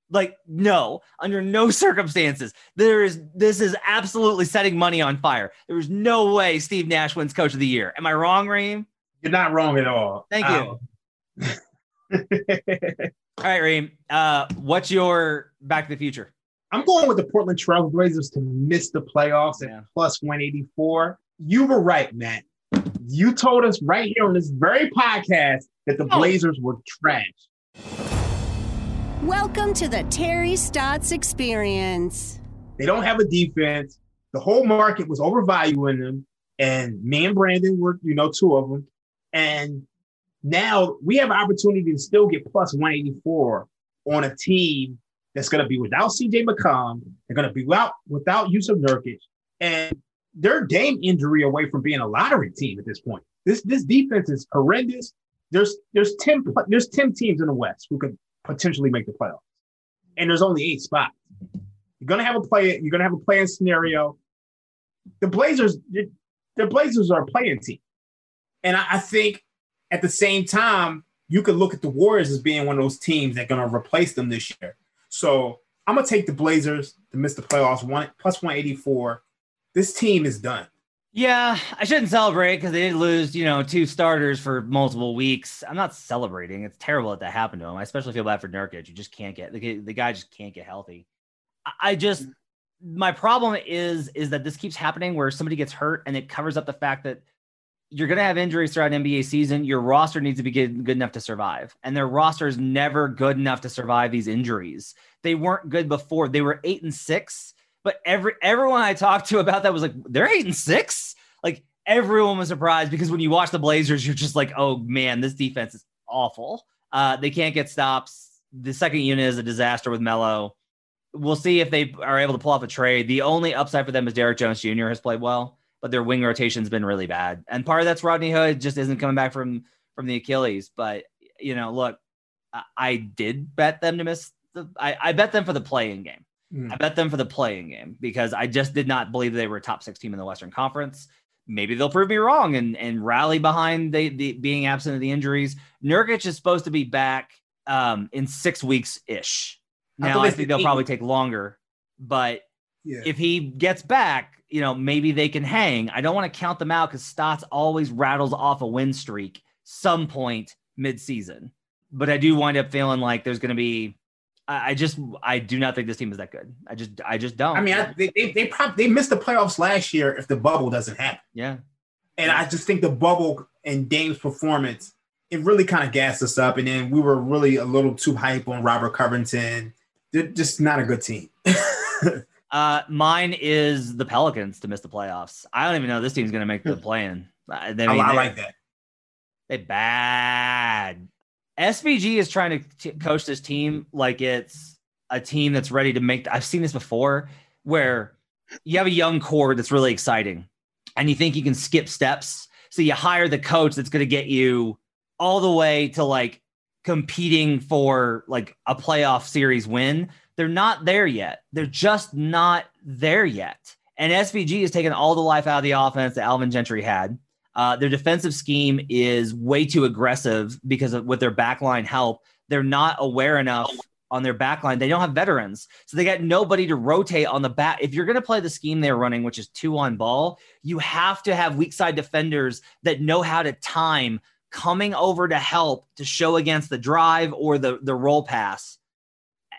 like, 0.10 0.38
no, 0.47 1.01
under 1.20 1.41
no 1.41 1.70
circumstances. 1.72 2.53
There 2.76 3.03
is 3.03 3.22
this 3.36 3.62
is 3.62 3.76
absolutely 3.86 4.45
setting 4.45 4.78
money 4.78 5.01
on 5.01 5.18
fire. 5.18 5.51
There 5.68 5.78
is 5.78 5.89
no 5.89 6.34
way 6.34 6.60
Steve 6.60 6.88
Nash 6.88 7.16
wins 7.16 7.34
coach 7.34 7.53
of 7.53 7.60
the 7.60 7.68
year. 7.68 7.93
Am 7.97 8.05
I 8.05 8.14
wrong, 8.14 8.47
Reem? 8.47 8.88
You're 9.22 9.32
not 9.32 9.51
wrong 9.51 9.78
at 9.78 9.88
all. 9.88 10.28
Thank 10.30 10.47
you. 10.47 10.80
all 12.14 13.43
right, 13.43 13.58
Reem. 13.58 13.91
Uh, 14.10 14.47
what's 14.58 14.91
your 14.91 15.51
back 15.62 15.88
to 15.88 15.95
the 15.95 15.99
future? 15.99 16.34
I'm 16.72 16.84
going 16.84 17.08
with 17.08 17.18
the 17.18 17.24
Portland 17.24 17.60
Trailblazers 17.60 18.32
to 18.34 18.41
miss 18.41 18.91
the 18.91 19.01
playoffs 19.01 19.64
at 19.64 19.84
plus 19.93 20.22
184. 20.22 21.18
You 21.39 21.66
were 21.66 21.82
right, 21.82 22.14
Matt. 22.14 22.43
You 23.08 23.34
told 23.34 23.64
us 23.64 23.82
right 23.82 24.12
here 24.14 24.26
on 24.26 24.34
this 24.34 24.49
very 24.49 24.89
podcast 24.91 25.64
that 25.86 25.97
the 25.97 26.08
oh. 26.12 26.18
Blazers 26.18 26.60
were 26.62 26.76
trash. 26.86 27.32
Welcome 29.28 29.73
to 29.73 29.89
the 29.89 30.03
Terry 30.03 30.55
Stotts 30.55 31.11
experience. 31.11 32.39
They 32.78 32.86
don't 32.86 33.03
have 33.03 33.19
a 33.19 33.25
defense. 33.25 33.99
The 34.32 34.39
whole 34.39 34.63
market 34.63 35.09
was 35.09 35.19
overvaluing 35.19 35.99
them. 35.99 36.25
And 36.59 37.03
me 37.03 37.25
and 37.25 37.36
Brandon 37.36 37.78
were, 37.78 37.99
you 38.03 38.15
know, 38.15 38.32
two 38.32 38.55
of 38.55 38.69
them. 38.69 38.88
And 39.34 39.86
now 40.43 40.95
we 41.03 41.17
have 41.17 41.30
an 41.30 41.36
opportunity 41.36 41.91
to 41.91 41.99
still 41.99 42.28
get 42.28 42.49
plus 42.49 42.73
184 42.73 43.67
on 44.05 44.23
a 44.23 44.34
team 44.34 44.97
that's 45.36 45.49
going 45.49 45.61
to 45.61 45.67
be 45.67 45.78
without 45.78 46.11
CJ 46.11 46.45
McCollum. 46.45 47.01
They're 47.28 47.36
going 47.36 47.49
to 47.49 47.53
be 47.53 47.65
without, 47.65 47.95
without 48.07 48.47
Jusuf 48.47 48.80
Nurkic. 48.80 49.19
And 49.59 49.93
they're 50.36 50.63
Dame 50.63 50.99
injury 51.03 51.43
away 51.43 51.69
from 51.69 51.82
being 51.82 51.99
a 51.99 52.07
lottery 52.07 52.51
team 52.51 52.80
at 52.80 52.86
this 52.86 53.01
point. 53.01 53.25
This 53.45 53.61
this 53.63 53.84
defense 53.84 54.30
is 54.30 54.47
horrendous. 54.53 55.11
There's 55.51 55.75
there's 55.93 56.15
10 56.15 56.45
there's 56.69 56.88
10 56.88 57.11
teams 57.11 57.41
in 57.41 57.47
the 57.47 57.53
West 57.53 57.88
who 57.89 57.97
could 57.97 58.17
potentially 58.48 58.89
make 58.89 59.06
the 59.06 59.12
playoffs. 59.12 59.39
And 60.18 60.30
there's 60.30 60.41
only 60.41 60.64
eight 60.64 60.82
spots. 60.82 61.14
You're 62.00 62.08
gonna 62.08 62.24
have 62.24 62.36
a 62.36 62.41
play. 62.41 62.80
You're 62.80 62.91
gonna 62.91 63.04
have 63.04 63.14
a 63.14 63.18
play-in 63.18 63.48
scenario. 63.48 64.18
The 65.20 65.28
Blazers, 65.28 65.78
the 65.91 66.68
Blazers 66.68 67.12
are 67.12 67.22
a 67.22 67.26
play-in 67.26 67.60
team, 67.60 67.80
and 68.64 68.76
I, 68.76 68.86
I 68.93 69.00
think 69.00 69.43
at 69.91 70.02
the 70.02 70.10
same 70.10 70.45
time 70.45 71.04
you 71.30 71.41
could 71.41 71.56
look 71.56 71.74
at 71.74 71.82
the 71.82 71.89
Warriors 71.89 72.30
as 72.30 72.39
being 72.39 72.66
one 72.66 72.78
of 72.78 72.84
those 72.84 73.00
teams 73.00 73.36
that 73.36 73.45
are 73.45 73.48
gonna 73.48 73.74
replace 73.74 74.14
them 74.14 74.30
this 74.30 74.52
year. 74.62 74.76
So 75.10 75.60
I'm 75.86 75.95
gonna 75.95 76.08
take 76.08 76.26
the 76.26 76.34
Blazers 76.34 76.95
to 77.12 77.18
miss 77.18 77.36
the 77.36 77.41
playoffs. 77.41 77.84
One 77.84 78.10
plus 78.20 78.41
184. 78.41 79.24
This 79.74 79.93
team 79.93 80.26
is 80.26 80.39
done. 80.39 80.68
Yeah, 81.18 81.57
I 81.80 81.84
shouldn't 81.86 82.09
celebrate 82.09 82.57
because 82.57 82.72
they 82.72 82.89
did 82.89 82.95
lose, 82.95 83.36
you 83.36 83.43
know, 83.43 83.63
two 83.63 83.88
starters 83.88 84.39
for 84.39 84.61
multiple 84.61 85.15
weeks. 85.15 85.63
I'm 85.68 85.76
not 85.76 85.95
celebrating. 85.95 86.61
It's 86.63 86.78
terrible 86.80 87.09
that 87.09 87.22
that 87.22 87.32
happened 87.32 87.63
to 87.63 87.68
him. 87.68 87.76
I 87.76 87.82
especially 87.82 88.13
feel 88.13 88.24
bad 88.24 88.39
for 88.39 88.47
Nurkic. 88.47 88.88
You 88.88 88.93
just 88.93 89.11
can't 89.11 89.36
get 89.36 89.51
the, 89.51 89.80
the 89.80 89.93
guy 89.93 90.13
just 90.13 90.30
can't 90.30 90.53
get 90.53 90.68
healthy. 90.68 91.07
I, 91.82 91.95
just 91.95 92.28
mm. 92.28 92.34
my 92.84 93.11
problem 93.11 93.57
is 93.65 94.09
is 94.09 94.30
that 94.30 94.43
this 94.43 94.57
keeps 94.57 94.76
happening 94.76 95.15
where 95.15 95.32
somebody 95.32 95.55
gets 95.55 95.72
hurt 95.72 96.03
and 96.05 96.15
it 96.15 96.30
covers 96.30 96.55
up 96.55 96.68
the 96.68 96.74
fact 96.74 97.05
that 97.05 97.24
you're 97.89 98.07
going 98.07 98.20
to 98.20 98.24
have 98.24 98.38
injuries 98.38 98.72
throughout 98.72 98.91
NBA 98.91 99.26
season. 99.26 99.63
Your 99.63 99.82
roster 99.82 100.22
needs 100.22 100.38
to 100.38 100.43
be 100.43 100.51
good, 100.51 100.84
good 100.84 100.97
enough 100.97 101.13
to 101.13 101.20
survive, 101.20 101.76
and 101.82 101.97
their 101.97 102.07
roster 102.07 102.45
is 102.45 102.59
never 102.59 103.07
good 103.07 103.38
enough 103.38 103.61
to 103.61 103.70
survive 103.70 104.11
these 104.11 104.28
injuries. 104.28 104.93
They 105.24 105.34
weren't 105.34 105.72
good 105.72 105.89
before. 105.89 106.28
They 106.28 106.41
were 106.41 106.59
eight 106.63 106.84
and 106.84 106.93
six 106.93 107.55
but 107.88 108.01
every 108.03 108.33
everyone 108.41 108.81
I 108.81 108.93
talked 108.93 109.29
to 109.29 109.39
about 109.39 109.63
that 109.63 109.71
was 109.71 109.81
like, 109.81 109.93
they're 110.09 110.27
eight 110.27 110.43
and 110.43 110.53
six. 110.53 111.15
Like 111.41 111.63
everyone 111.85 112.38
was 112.38 112.49
surprised 112.49 112.91
because 112.91 113.09
when 113.09 113.21
you 113.21 113.29
watch 113.29 113.49
the 113.49 113.59
Blazers, 113.59 114.05
you're 114.05 114.13
just 114.13 114.35
like, 114.35 114.51
oh 114.57 114.79
man, 114.79 115.21
this 115.21 115.33
defense 115.33 115.73
is 115.73 115.85
awful. 116.05 116.65
Uh, 116.91 117.15
they 117.15 117.29
can't 117.29 117.53
get 117.53 117.69
stops. 117.69 118.41
The 118.51 118.73
second 118.73 118.99
unit 118.99 119.23
is 119.23 119.38
a 119.38 119.43
disaster 119.43 119.89
with 119.89 120.01
Melo. 120.01 120.57
We'll 121.13 121.38
see 121.38 121.61
if 121.61 121.69
they 121.69 121.95
are 122.03 122.19
able 122.19 122.33
to 122.33 122.39
pull 122.39 122.51
off 122.51 122.61
a 122.61 122.67
trade. 122.67 123.07
The 123.07 123.21
only 123.21 123.55
upside 123.55 123.85
for 123.85 123.93
them 123.93 124.05
is 124.05 124.13
Derrick 124.13 124.38
Jones 124.38 124.59
Jr. 124.59 124.89
has 124.89 124.99
played 124.99 125.21
well, 125.21 125.57
but 125.81 125.89
their 125.89 126.03
wing 126.03 126.21
rotation's 126.23 126.69
been 126.69 126.83
really 126.83 127.07
bad. 127.07 127.45
And 127.47 127.65
part 127.65 127.79
of 127.79 127.85
that's 127.85 128.03
Rodney 128.03 128.31
Hood 128.31 128.59
just 128.59 128.77
isn't 128.77 128.97
coming 128.97 129.15
back 129.15 129.31
from 129.31 129.63
from 129.95 130.07
the 130.07 130.17
Achilles. 130.17 130.71
But 130.75 131.05
you 131.39 131.55
know, 131.55 131.71
look, 131.71 131.99
I, 132.51 132.63
I 132.75 132.95
did 132.97 133.55
bet 133.55 133.79
them 133.79 133.97
to 133.99 134.03
miss 134.03 134.33
the. 134.53 134.67
I, 134.77 134.97
I 135.01 135.13
bet 135.13 135.31
them 135.31 135.45
for 135.45 135.53
the 135.53 135.61
play-in 135.61 136.03
game. 136.03 136.25
Mm. 136.54 136.72
I 136.72 136.76
bet 136.78 136.95
them 136.95 137.10
for 137.10 137.18
the 137.18 137.26
play-in 137.26 137.70
game 137.70 137.98
because 138.00 138.34
I 138.34 138.48
just 138.48 138.74
did 138.74 138.88
not 138.88 139.12
believe 139.12 139.34
they 139.34 139.48
were 139.48 139.58
a 139.58 139.62
top 139.62 139.84
six 139.84 140.00
team 140.00 140.14
in 140.14 140.20
the 140.20 140.26
Western 140.26 140.52
Conference. 140.52 141.08
Maybe 141.48 141.76
they'll 141.76 141.89
prove 141.89 142.10
me 142.10 142.18
wrong 142.18 142.56
and, 142.56 142.76
and 142.78 143.06
rally 143.06 143.39
behind 143.39 143.93
the, 143.93 144.10
the 144.10 144.34
being 144.34 144.66
absent 144.66 144.95
of 144.95 145.02
the 145.02 145.12
injuries. 145.12 145.56
Nurkic 145.84 146.26
is 146.26 146.36
supposed 146.36 146.66
to 146.66 146.72
be 146.72 146.84
back 146.84 147.32
um, 147.68 148.10
in 148.12 148.28
six 148.28 148.64
weeks 148.64 149.00
ish. 149.08 149.60
Now 149.98 150.20
I, 150.20 150.28
I 150.28 150.32
think 150.32 150.48
they'll 150.48 150.60
eight. 150.60 150.64
probably 150.64 150.84
take 150.84 151.02
longer, 151.02 151.58
but 152.00 152.41
yeah. 152.84 153.02
if 153.06 153.18
he 153.18 153.39
gets 153.39 153.82
back, 153.82 154.36
you 154.50 154.62
know, 154.62 154.74
maybe 154.74 155.12
they 155.12 155.30
can 155.30 155.43
hang. 155.43 155.89
I 155.89 156.02
don't 156.02 156.16
want 156.16 156.32
to 156.32 156.39
count 156.39 156.60
them 156.60 156.72
out 156.72 156.89
because 156.89 157.04
Stotts 157.04 157.43
always 157.52 157.91
rattles 157.91 158.34
off 158.34 158.62
a 158.62 158.68
win 158.68 158.93
streak 158.93 159.41
some 159.64 160.08
point 160.08 160.56
mid 160.78 161.00
season. 161.00 161.52
But 161.91 162.10
I 162.10 162.18
do 162.18 162.36
wind 162.36 162.58
up 162.58 162.72
feeling 162.72 163.00
like 163.00 163.24
there's 163.24 163.39
going 163.39 163.50
to 163.50 163.56
be 163.56 163.98
I 164.48 164.76
just 164.76 164.98
I 165.22 165.39
do 165.39 165.60
not 165.60 165.76
think 165.76 165.88
this 165.88 165.98
team 165.98 166.12
is 166.12 166.18
that 166.18 166.32
good. 166.32 166.56
I 166.68 166.76
just 166.76 166.91
I 167.06 167.18
just 167.18 167.36
don't. 167.36 167.58
I 167.58 167.62
mean, 167.62 167.74
I, 167.74 167.93
they 167.98 168.12
they 168.16 168.32
they, 168.32 168.48
probably, 168.48 168.86
they 168.86 168.89
missed 168.89 169.10
the 169.10 169.18
playoffs 169.18 169.60
last 169.60 169.93
year 169.93 170.16
if 170.16 170.28
the 170.28 170.38
bubble 170.38 170.70
doesn't 170.70 170.98
happen. 170.98 171.20
Yeah, 171.34 171.58
and 172.18 172.32
I 172.32 172.48
just 172.48 172.66
think 172.66 172.82
the 172.82 172.89
bubble 172.89 173.48
and 173.66 173.89
Dame's 173.89 174.18
performance 174.18 174.93
it 175.30 175.41
really 175.41 175.66
kind 175.66 175.84
of 175.84 175.91
gassed 175.91 176.24
us 176.24 176.38
up, 176.38 176.58
and 176.58 176.68
then 176.68 176.89
we 176.89 177.02
were 177.02 177.18
really 177.18 177.58
a 177.58 177.66
little 177.66 177.93
too 177.93 178.16
hype 178.16 178.48
on 178.48 178.64
Robert 178.64 178.91
Covington. 178.91 179.74
They're 180.14 180.28
just 180.28 180.62
not 180.62 180.80
a 180.80 180.84
good 180.84 181.02
team. 181.02 181.30
uh, 182.52 182.82
mine 182.88 183.34
is 183.34 183.98
the 183.98 184.06
Pelicans 184.06 184.62
to 184.62 184.70
miss 184.70 184.80
the 184.80 184.88
playoffs. 184.88 185.45
I 185.52 185.66
don't 185.66 185.76
even 185.76 185.89
know 185.89 186.00
this 186.00 186.14
team's 186.14 186.32
going 186.32 186.41
to 186.41 186.45
make 186.45 186.64
the 186.64 186.76
hmm. 186.76 186.82
play-in. 186.82 187.28
I, 187.50 187.74
mean, 187.74 187.89
I, 187.89 187.95
I 187.98 188.14
like 188.14 188.38
that. 188.38 188.56
They 189.50 189.58
bad. 189.58 191.08
SVG 191.60 192.18
is 192.18 192.30
trying 192.30 192.60
to 192.60 192.70
t- 192.78 192.91
coach 192.91 193.26
this 193.26 193.39
team 193.39 193.88
like 193.91 194.22
it's 194.22 194.78
a 195.10 195.20
team 195.20 195.53
that's 195.53 195.72
ready 195.72 195.93
to 195.93 195.99
make. 195.99 196.28
I've 196.30 196.43
seen 196.43 196.62
this 196.62 196.74
before 196.74 197.30
where 197.64 198.14
you 198.64 198.78
have 198.78 198.88
a 198.88 198.91
young 198.91 199.20
core 199.20 199.55
that's 199.55 199.72
really 199.72 199.91
exciting 199.91 200.47
and 200.95 201.10
you 201.10 201.16
think 201.16 201.36
you 201.36 201.43
can 201.43 201.53
skip 201.53 201.88
steps. 201.89 202.47
So 202.70 202.82
you 202.82 202.93
hire 202.93 203.28
the 203.28 203.39
coach 203.39 203.76
that's 203.76 203.89
going 203.89 204.01
to 204.01 204.05
get 204.05 204.28
you 204.28 204.78
all 205.20 205.39
the 205.39 205.51
way 205.51 205.89
to 205.89 206.03
like 206.03 206.41
competing 206.84 207.60
for 207.60 208.24
like 208.28 208.55
a 208.66 208.76
playoff 208.76 209.24
series 209.24 209.68
win. 209.68 210.10
They're 210.36 210.47
not 210.47 210.86
there 210.86 211.08
yet. 211.08 211.43
They're 211.53 211.66
just 211.66 212.14
not 212.14 212.66
there 212.84 213.26
yet. 213.26 213.76
And 213.97 214.14
SVG 214.14 214.62
has 214.62 214.72
taken 214.72 214.93
all 214.93 215.16
the 215.16 215.22
life 215.22 215.47
out 215.47 215.58
of 215.58 215.64
the 215.64 215.72
offense 215.72 216.16
that 216.16 216.24
Alvin 216.24 216.51
Gentry 216.51 216.84
had. 216.84 217.18
Uh, 217.58 217.76
their 217.76 217.89
defensive 217.89 218.36
scheme 218.36 218.80
is 218.88 219.34
way 219.34 219.66
too 219.66 219.84
aggressive 219.84 220.60
because 220.68 220.93
of 220.93 221.05
with 221.05 221.20
their 221.20 221.32
backline 221.32 221.86
help. 221.86 222.22
They're 222.49 222.64
not 222.64 222.97
aware 222.99 223.39
enough 223.39 223.76
on 224.12 224.22
their 224.22 224.36
backline. 224.36 224.78
They 224.78 224.88
don't 224.88 225.01
have 225.01 225.12
veterans. 225.12 225.68
So 225.88 225.97
they 225.97 226.05
got 226.05 226.22
nobody 226.22 226.68
to 226.68 226.76
rotate 226.76 227.26
on 227.26 227.41
the 227.41 227.49
back. 227.49 227.80
If 227.82 227.95
you're 227.95 228.05
going 228.05 228.16
to 228.16 228.22
play 228.22 228.39
the 228.39 228.49
scheme 228.49 228.80
they're 228.80 228.95
running, 228.95 229.24
which 229.24 229.39
is 229.39 229.49
two 229.49 229.76
on 229.78 229.97
ball, 229.97 230.39
you 230.62 230.78
have 230.78 231.24
to 231.24 231.36
have 231.36 231.55
weak 231.55 231.74
side 231.74 231.95
defenders 231.95 232.62
that 232.84 233.01
know 233.01 233.24
how 233.24 233.41
to 233.41 233.51
time 233.53 234.22
coming 234.51 234.93
over 234.93 235.28
to 235.28 235.38
help 235.38 235.88
to 235.97 236.05
show 236.05 236.38
against 236.38 236.70
the 236.70 236.78
drive 236.78 237.34
or 237.34 237.58
the, 237.58 237.80
the 237.82 237.95
roll 237.95 238.24
pass 238.24 238.78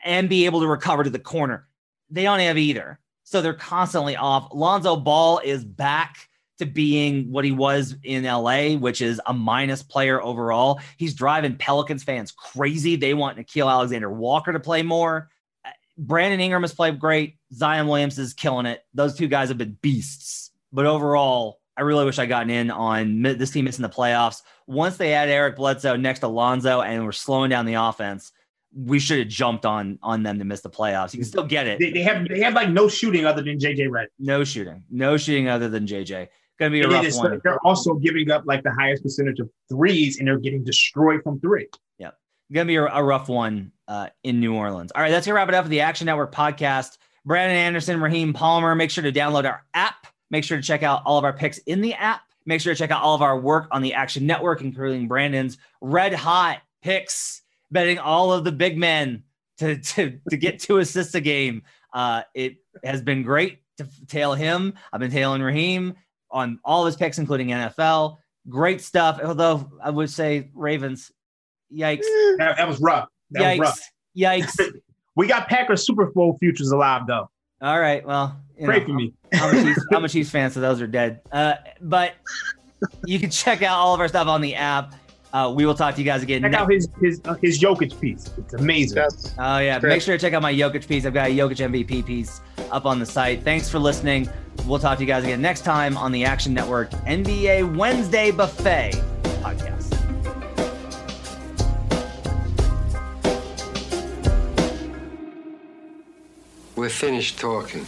and 0.04 0.28
be 0.28 0.46
able 0.46 0.60
to 0.60 0.68
recover 0.68 1.02
to 1.02 1.10
the 1.10 1.18
corner. 1.18 1.66
They 2.10 2.22
don't 2.22 2.38
have 2.38 2.56
either. 2.56 3.00
So 3.24 3.42
they're 3.42 3.54
constantly 3.54 4.16
off. 4.16 4.48
Lonzo 4.54 4.96
Ball 4.96 5.40
is 5.40 5.64
back 5.64 6.27
to 6.58 6.66
being 6.66 7.30
what 7.30 7.44
he 7.44 7.52
was 7.52 7.96
in 8.02 8.24
LA, 8.24 8.74
which 8.76 9.00
is 9.00 9.20
a 9.26 9.32
minus 9.32 9.82
player 9.82 10.22
overall. 10.22 10.80
He's 10.96 11.14
driving 11.14 11.56
Pelicans 11.56 12.02
fans 12.02 12.32
crazy. 12.32 12.96
They 12.96 13.14
want 13.14 13.38
Nickeil 13.38 13.70
Alexander 13.70 14.10
Walker 14.10 14.52
to 14.52 14.60
play 14.60 14.82
more. 14.82 15.30
Uh, 15.64 15.70
Brandon 15.96 16.40
Ingram 16.40 16.62
has 16.62 16.74
played 16.74 16.98
great. 16.98 17.36
Zion 17.52 17.86
Williamson 17.86 18.24
is 18.24 18.34
killing 18.34 18.66
it. 18.66 18.84
Those 18.94 19.14
two 19.14 19.28
guys 19.28 19.48
have 19.48 19.58
been 19.58 19.78
beasts. 19.80 20.50
But 20.72 20.86
overall, 20.86 21.60
I 21.76 21.82
really 21.82 22.04
wish 22.04 22.18
I'd 22.18 22.28
gotten 22.28 22.50
in 22.50 22.70
on 22.70 23.22
this 23.22 23.50
team 23.50 23.64
missing 23.64 23.82
the 23.82 23.88
playoffs. 23.88 24.42
Once 24.66 24.96
they 24.96 25.14
add 25.14 25.28
Eric 25.28 25.56
Bledsoe 25.56 25.96
next 25.96 26.20
to 26.20 26.28
Lonzo 26.28 26.82
and 26.82 27.04
we're 27.04 27.12
slowing 27.12 27.50
down 27.50 27.66
the 27.66 27.74
offense, 27.74 28.32
we 28.74 28.98
should 28.98 29.18
have 29.18 29.28
jumped 29.28 29.64
on 29.64 29.98
on 30.02 30.22
them 30.22 30.38
to 30.38 30.44
miss 30.44 30.60
the 30.60 30.70
playoffs. 30.70 31.12
You 31.12 31.20
can 31.20 31.28
still 31.28 31.44
get 31.44 31.66
it. 31.66 31.78
They, 31.78 31.90
they 31.90 32.02
have 32.02 32.28
they 32.28 32.40
have 32.40 32.54
like 32.54 32.70
no 32.70 32.88
shooting 32.88 33.24
other 33.24 33.42
than 33.42 33.58
JJ 33.58 33.90
Redd. 33.90 34.08
No 34.18 34.44
shooting. 34.44 34.82
No 34.90 35.16
shooting 35.16 35.48
other 35.48 35.68
than 35.68 35.86
JJ. 35.86 36.28
Going 36.58 36.72
to 36.72 36.78
be 36.78 36.82
a 36.82 36.88
rough 36.88 37.16
one. 37.16 37.40
They're 37.44 37.64
also 37.64 37.94
giving 37.94 38.32
up 38.32 38.42
like 38.44 38.64
the 38.64 38.72
highest 38.72 39.04
percentage 39.04 39.38
of 39.38 39.48
threes, 39.68 40.18
and 40.18 40.26
they're 40.26 40.38
getting 40.38 40.64
destroyed 40.64 41.22
from 41.22 41.38
three. 41.38 41.68
Yeah, 41.98 42.10
going 42.52 42.66
to 42.66 42.68
be 42.68 42.76
a, 42.76 42.84
a, 42.86 43.02
rough 43.02 43.28
one 43.28 43.70
uh, 43.86 44.08
in 44.24 44.40
New 44.40 44.54
Orleans. 44.54 44.90
All 44.92 45.00
right, 45.00 45.10
that's 45.10 45.24
gonna 45.24 45.36
wrap 45.36 45.48
it 45.48 45.54
up 45.54 45.64
for 45.64 45.68
the 45.68 45.82
Action 45.82 46.06
Network 46.06 46.34
podcast. 46.34 46.98
Brandon 47.24 47.56
Anderson, 47.56 48.00
Raheem 48.00 48.32
Palmer. 48.32 48.74
Make 48.74 48.90
sure 48.90 49.04
to 49.04 49.12
download 49.12 49.44
our 49.44 49.64
app. 49.72 50.08
Make 50.30 50.42
sure 50.42 50.56
to 50.56 50.62
check 50.62 50.82
out 50.82 51.02
all 51.06 51.16
of 51.16 51.24
our 51.24 51.32
picks 51.32 51.58
in 51.58 51.80
the 51.80 51.94
app. 51.94 52.22
Make 52.44 52.60
sure 52.60 52.74
to 52.74 52.78
check 52.78 52.90
out 52.90 53.02
all 53.02 53.14
of 53.14 53.22
our 53.22 53.38
work 53.38 53.68
on 53.70 53.80
the 53.80 53.94
Action 53.94 54.26
Network, 54.26 54.60
including 54.60 55.06
Brandon's 55.06 55.58
red 55.80 56.12
hot 56.12 56.60
picks, 56.82 57.42
betting 57.70 58.00
all 58.00 58.32
of 58.32 58.42
the 58.42 58.52
big 58.52 58.76
men 58.76 59.22
to 59.58 59.76
to, 59.78 60.18
to 60.28 60.36
get 60.36 60.58
two 60.58 60.78
assists 60.78 61.14
a 61.14 61.20
game. 61.20 61.62
Uh, 61.94 62.22
it 62.34 62.56
has 62.82 63.00
been 63.00 63.22
great 63.22 63.60
to 63.76 63.86
tail 64.08 64.34
him. 64.34 64.74
I've 64.92 64.98
been 64.98 65.12
tailing 65.12 65.40
Raheem 65.40 65.94
on 66.30 66.58
all 66.64 66.82
of 66.82 66.86
his 66.86 66.96
picks, 66.96 67.18
including 67.18 67.48
NFL. 67.48 68.16
Great 68.48 68.80
stuff. 68.80 69.20
Although 69.22 69.70
I 69.82 69.90
would 69.90 70.10
say 70.10 70.50
Ravens, 70.54 71.10
yikes. 71.72 72.02
That, 72.38 72.56
that 72.56 72.68
was 72.68 72.80
rough. 72.80 73.08
That 73.32 73.42
yikes. 73.42 73.58
Was 73.58 73.68
rough. 73.68 73.80
Yikes. 74.16 74.72
we 75.16 75.26
got 75.26 75.48
Packers 75.48 75.86
Super 75.86 76.06
Bowl 76.06 76.36
futures 76.38 76.70
alive, 76.70 77.06
though. 77.06 77.28
All 77.60 77.80
right. 77.80 78.06
Well, 78.06 78.40
pray 78.62 78.80
know, 78.80 78.86
for 78.86 78.92
me. 78.92 79.12
I'm 79.32 79.56
a, 79.56 79.62
Chiefs, 79.62 79.86
I'm 79.92 80.04
a 80.04 80.08
Chiefs 80.08 80.30
fan, 80.30 80.50
so 80.50 80.60
those 80.60 80.80
are 80.80 80.86
dead. 80.86 81.20
Uh, 81.32 81.54
but 81.80 82.14
you 83.04 83.18
can 83.18 83.30
check 83.30 83.62
out 83.62 83.78
all 83.78 83.94
of 83.94 84.00
our 84.00 84.08
stuff 84.08 84.28
on 84.28 84.40
the 84.40 84.54
app. 84.54 84.94
Uh, 85.32 85.52
we 85.54 85.66
will 85.66 85.74
talk 85.74 85.94
to 85.94 86.00
you 86.00 86.06
guys 86.06 86.22
again. 86.22 86.40
Check 86.42 86.52
next- 86.52 86.62
out 86.62 86.70
his 86.72 86.88
his 87.00 87.20
uh, 87.24 87.34
his 87.34 87.60
Jokic 87.60 88.00
piece. 88.00 88.30
It's 88.38 88.54
amazing. 88.54 88.96
Yes. 88.96 89.34
Oh 89.38 89.58
yeah, 89.58 89.78
make 89.78 90.00
sure 90.02 90.16
to 90.16 90.20
check 90.20 90.32
out 90.32 90.42
my 90.42 90.52
Jokic 90.54 90.86
piece. 90.88 91.04
I've 91.04 91.14
got 91.14 91.28
a 91.28 91.36
Jokic 91.36 91.58
MVP 91.70 92.06
piece 92.06 92.40
up 92.70 92.86
on 92.86 92.98
the 92.98 93.06
site. 93.06 93.42
Thanks 93.42 93.68
for 93.68 93.78
listening. 93.78 94.28
We'll 94.66 94.78
talk 94.78 94.98
to 94.98 95.04
you 95.04 95.06
guys 95.08 95.24
again 95.24 95.40
next 95.42 95.62
time 95.62 95.96
on 95.96 96.12
the 96.12 96.24
Action 96.24 96.54
Network 96.54 96.90
NBA 97.06 97.76
Wednesday 97.76 98.30
Buffet 98.30 98.92
podcast. 99.42 99.94
We're 106.76 106.88
finished 106.88 107.38
talking. 107.38 107.86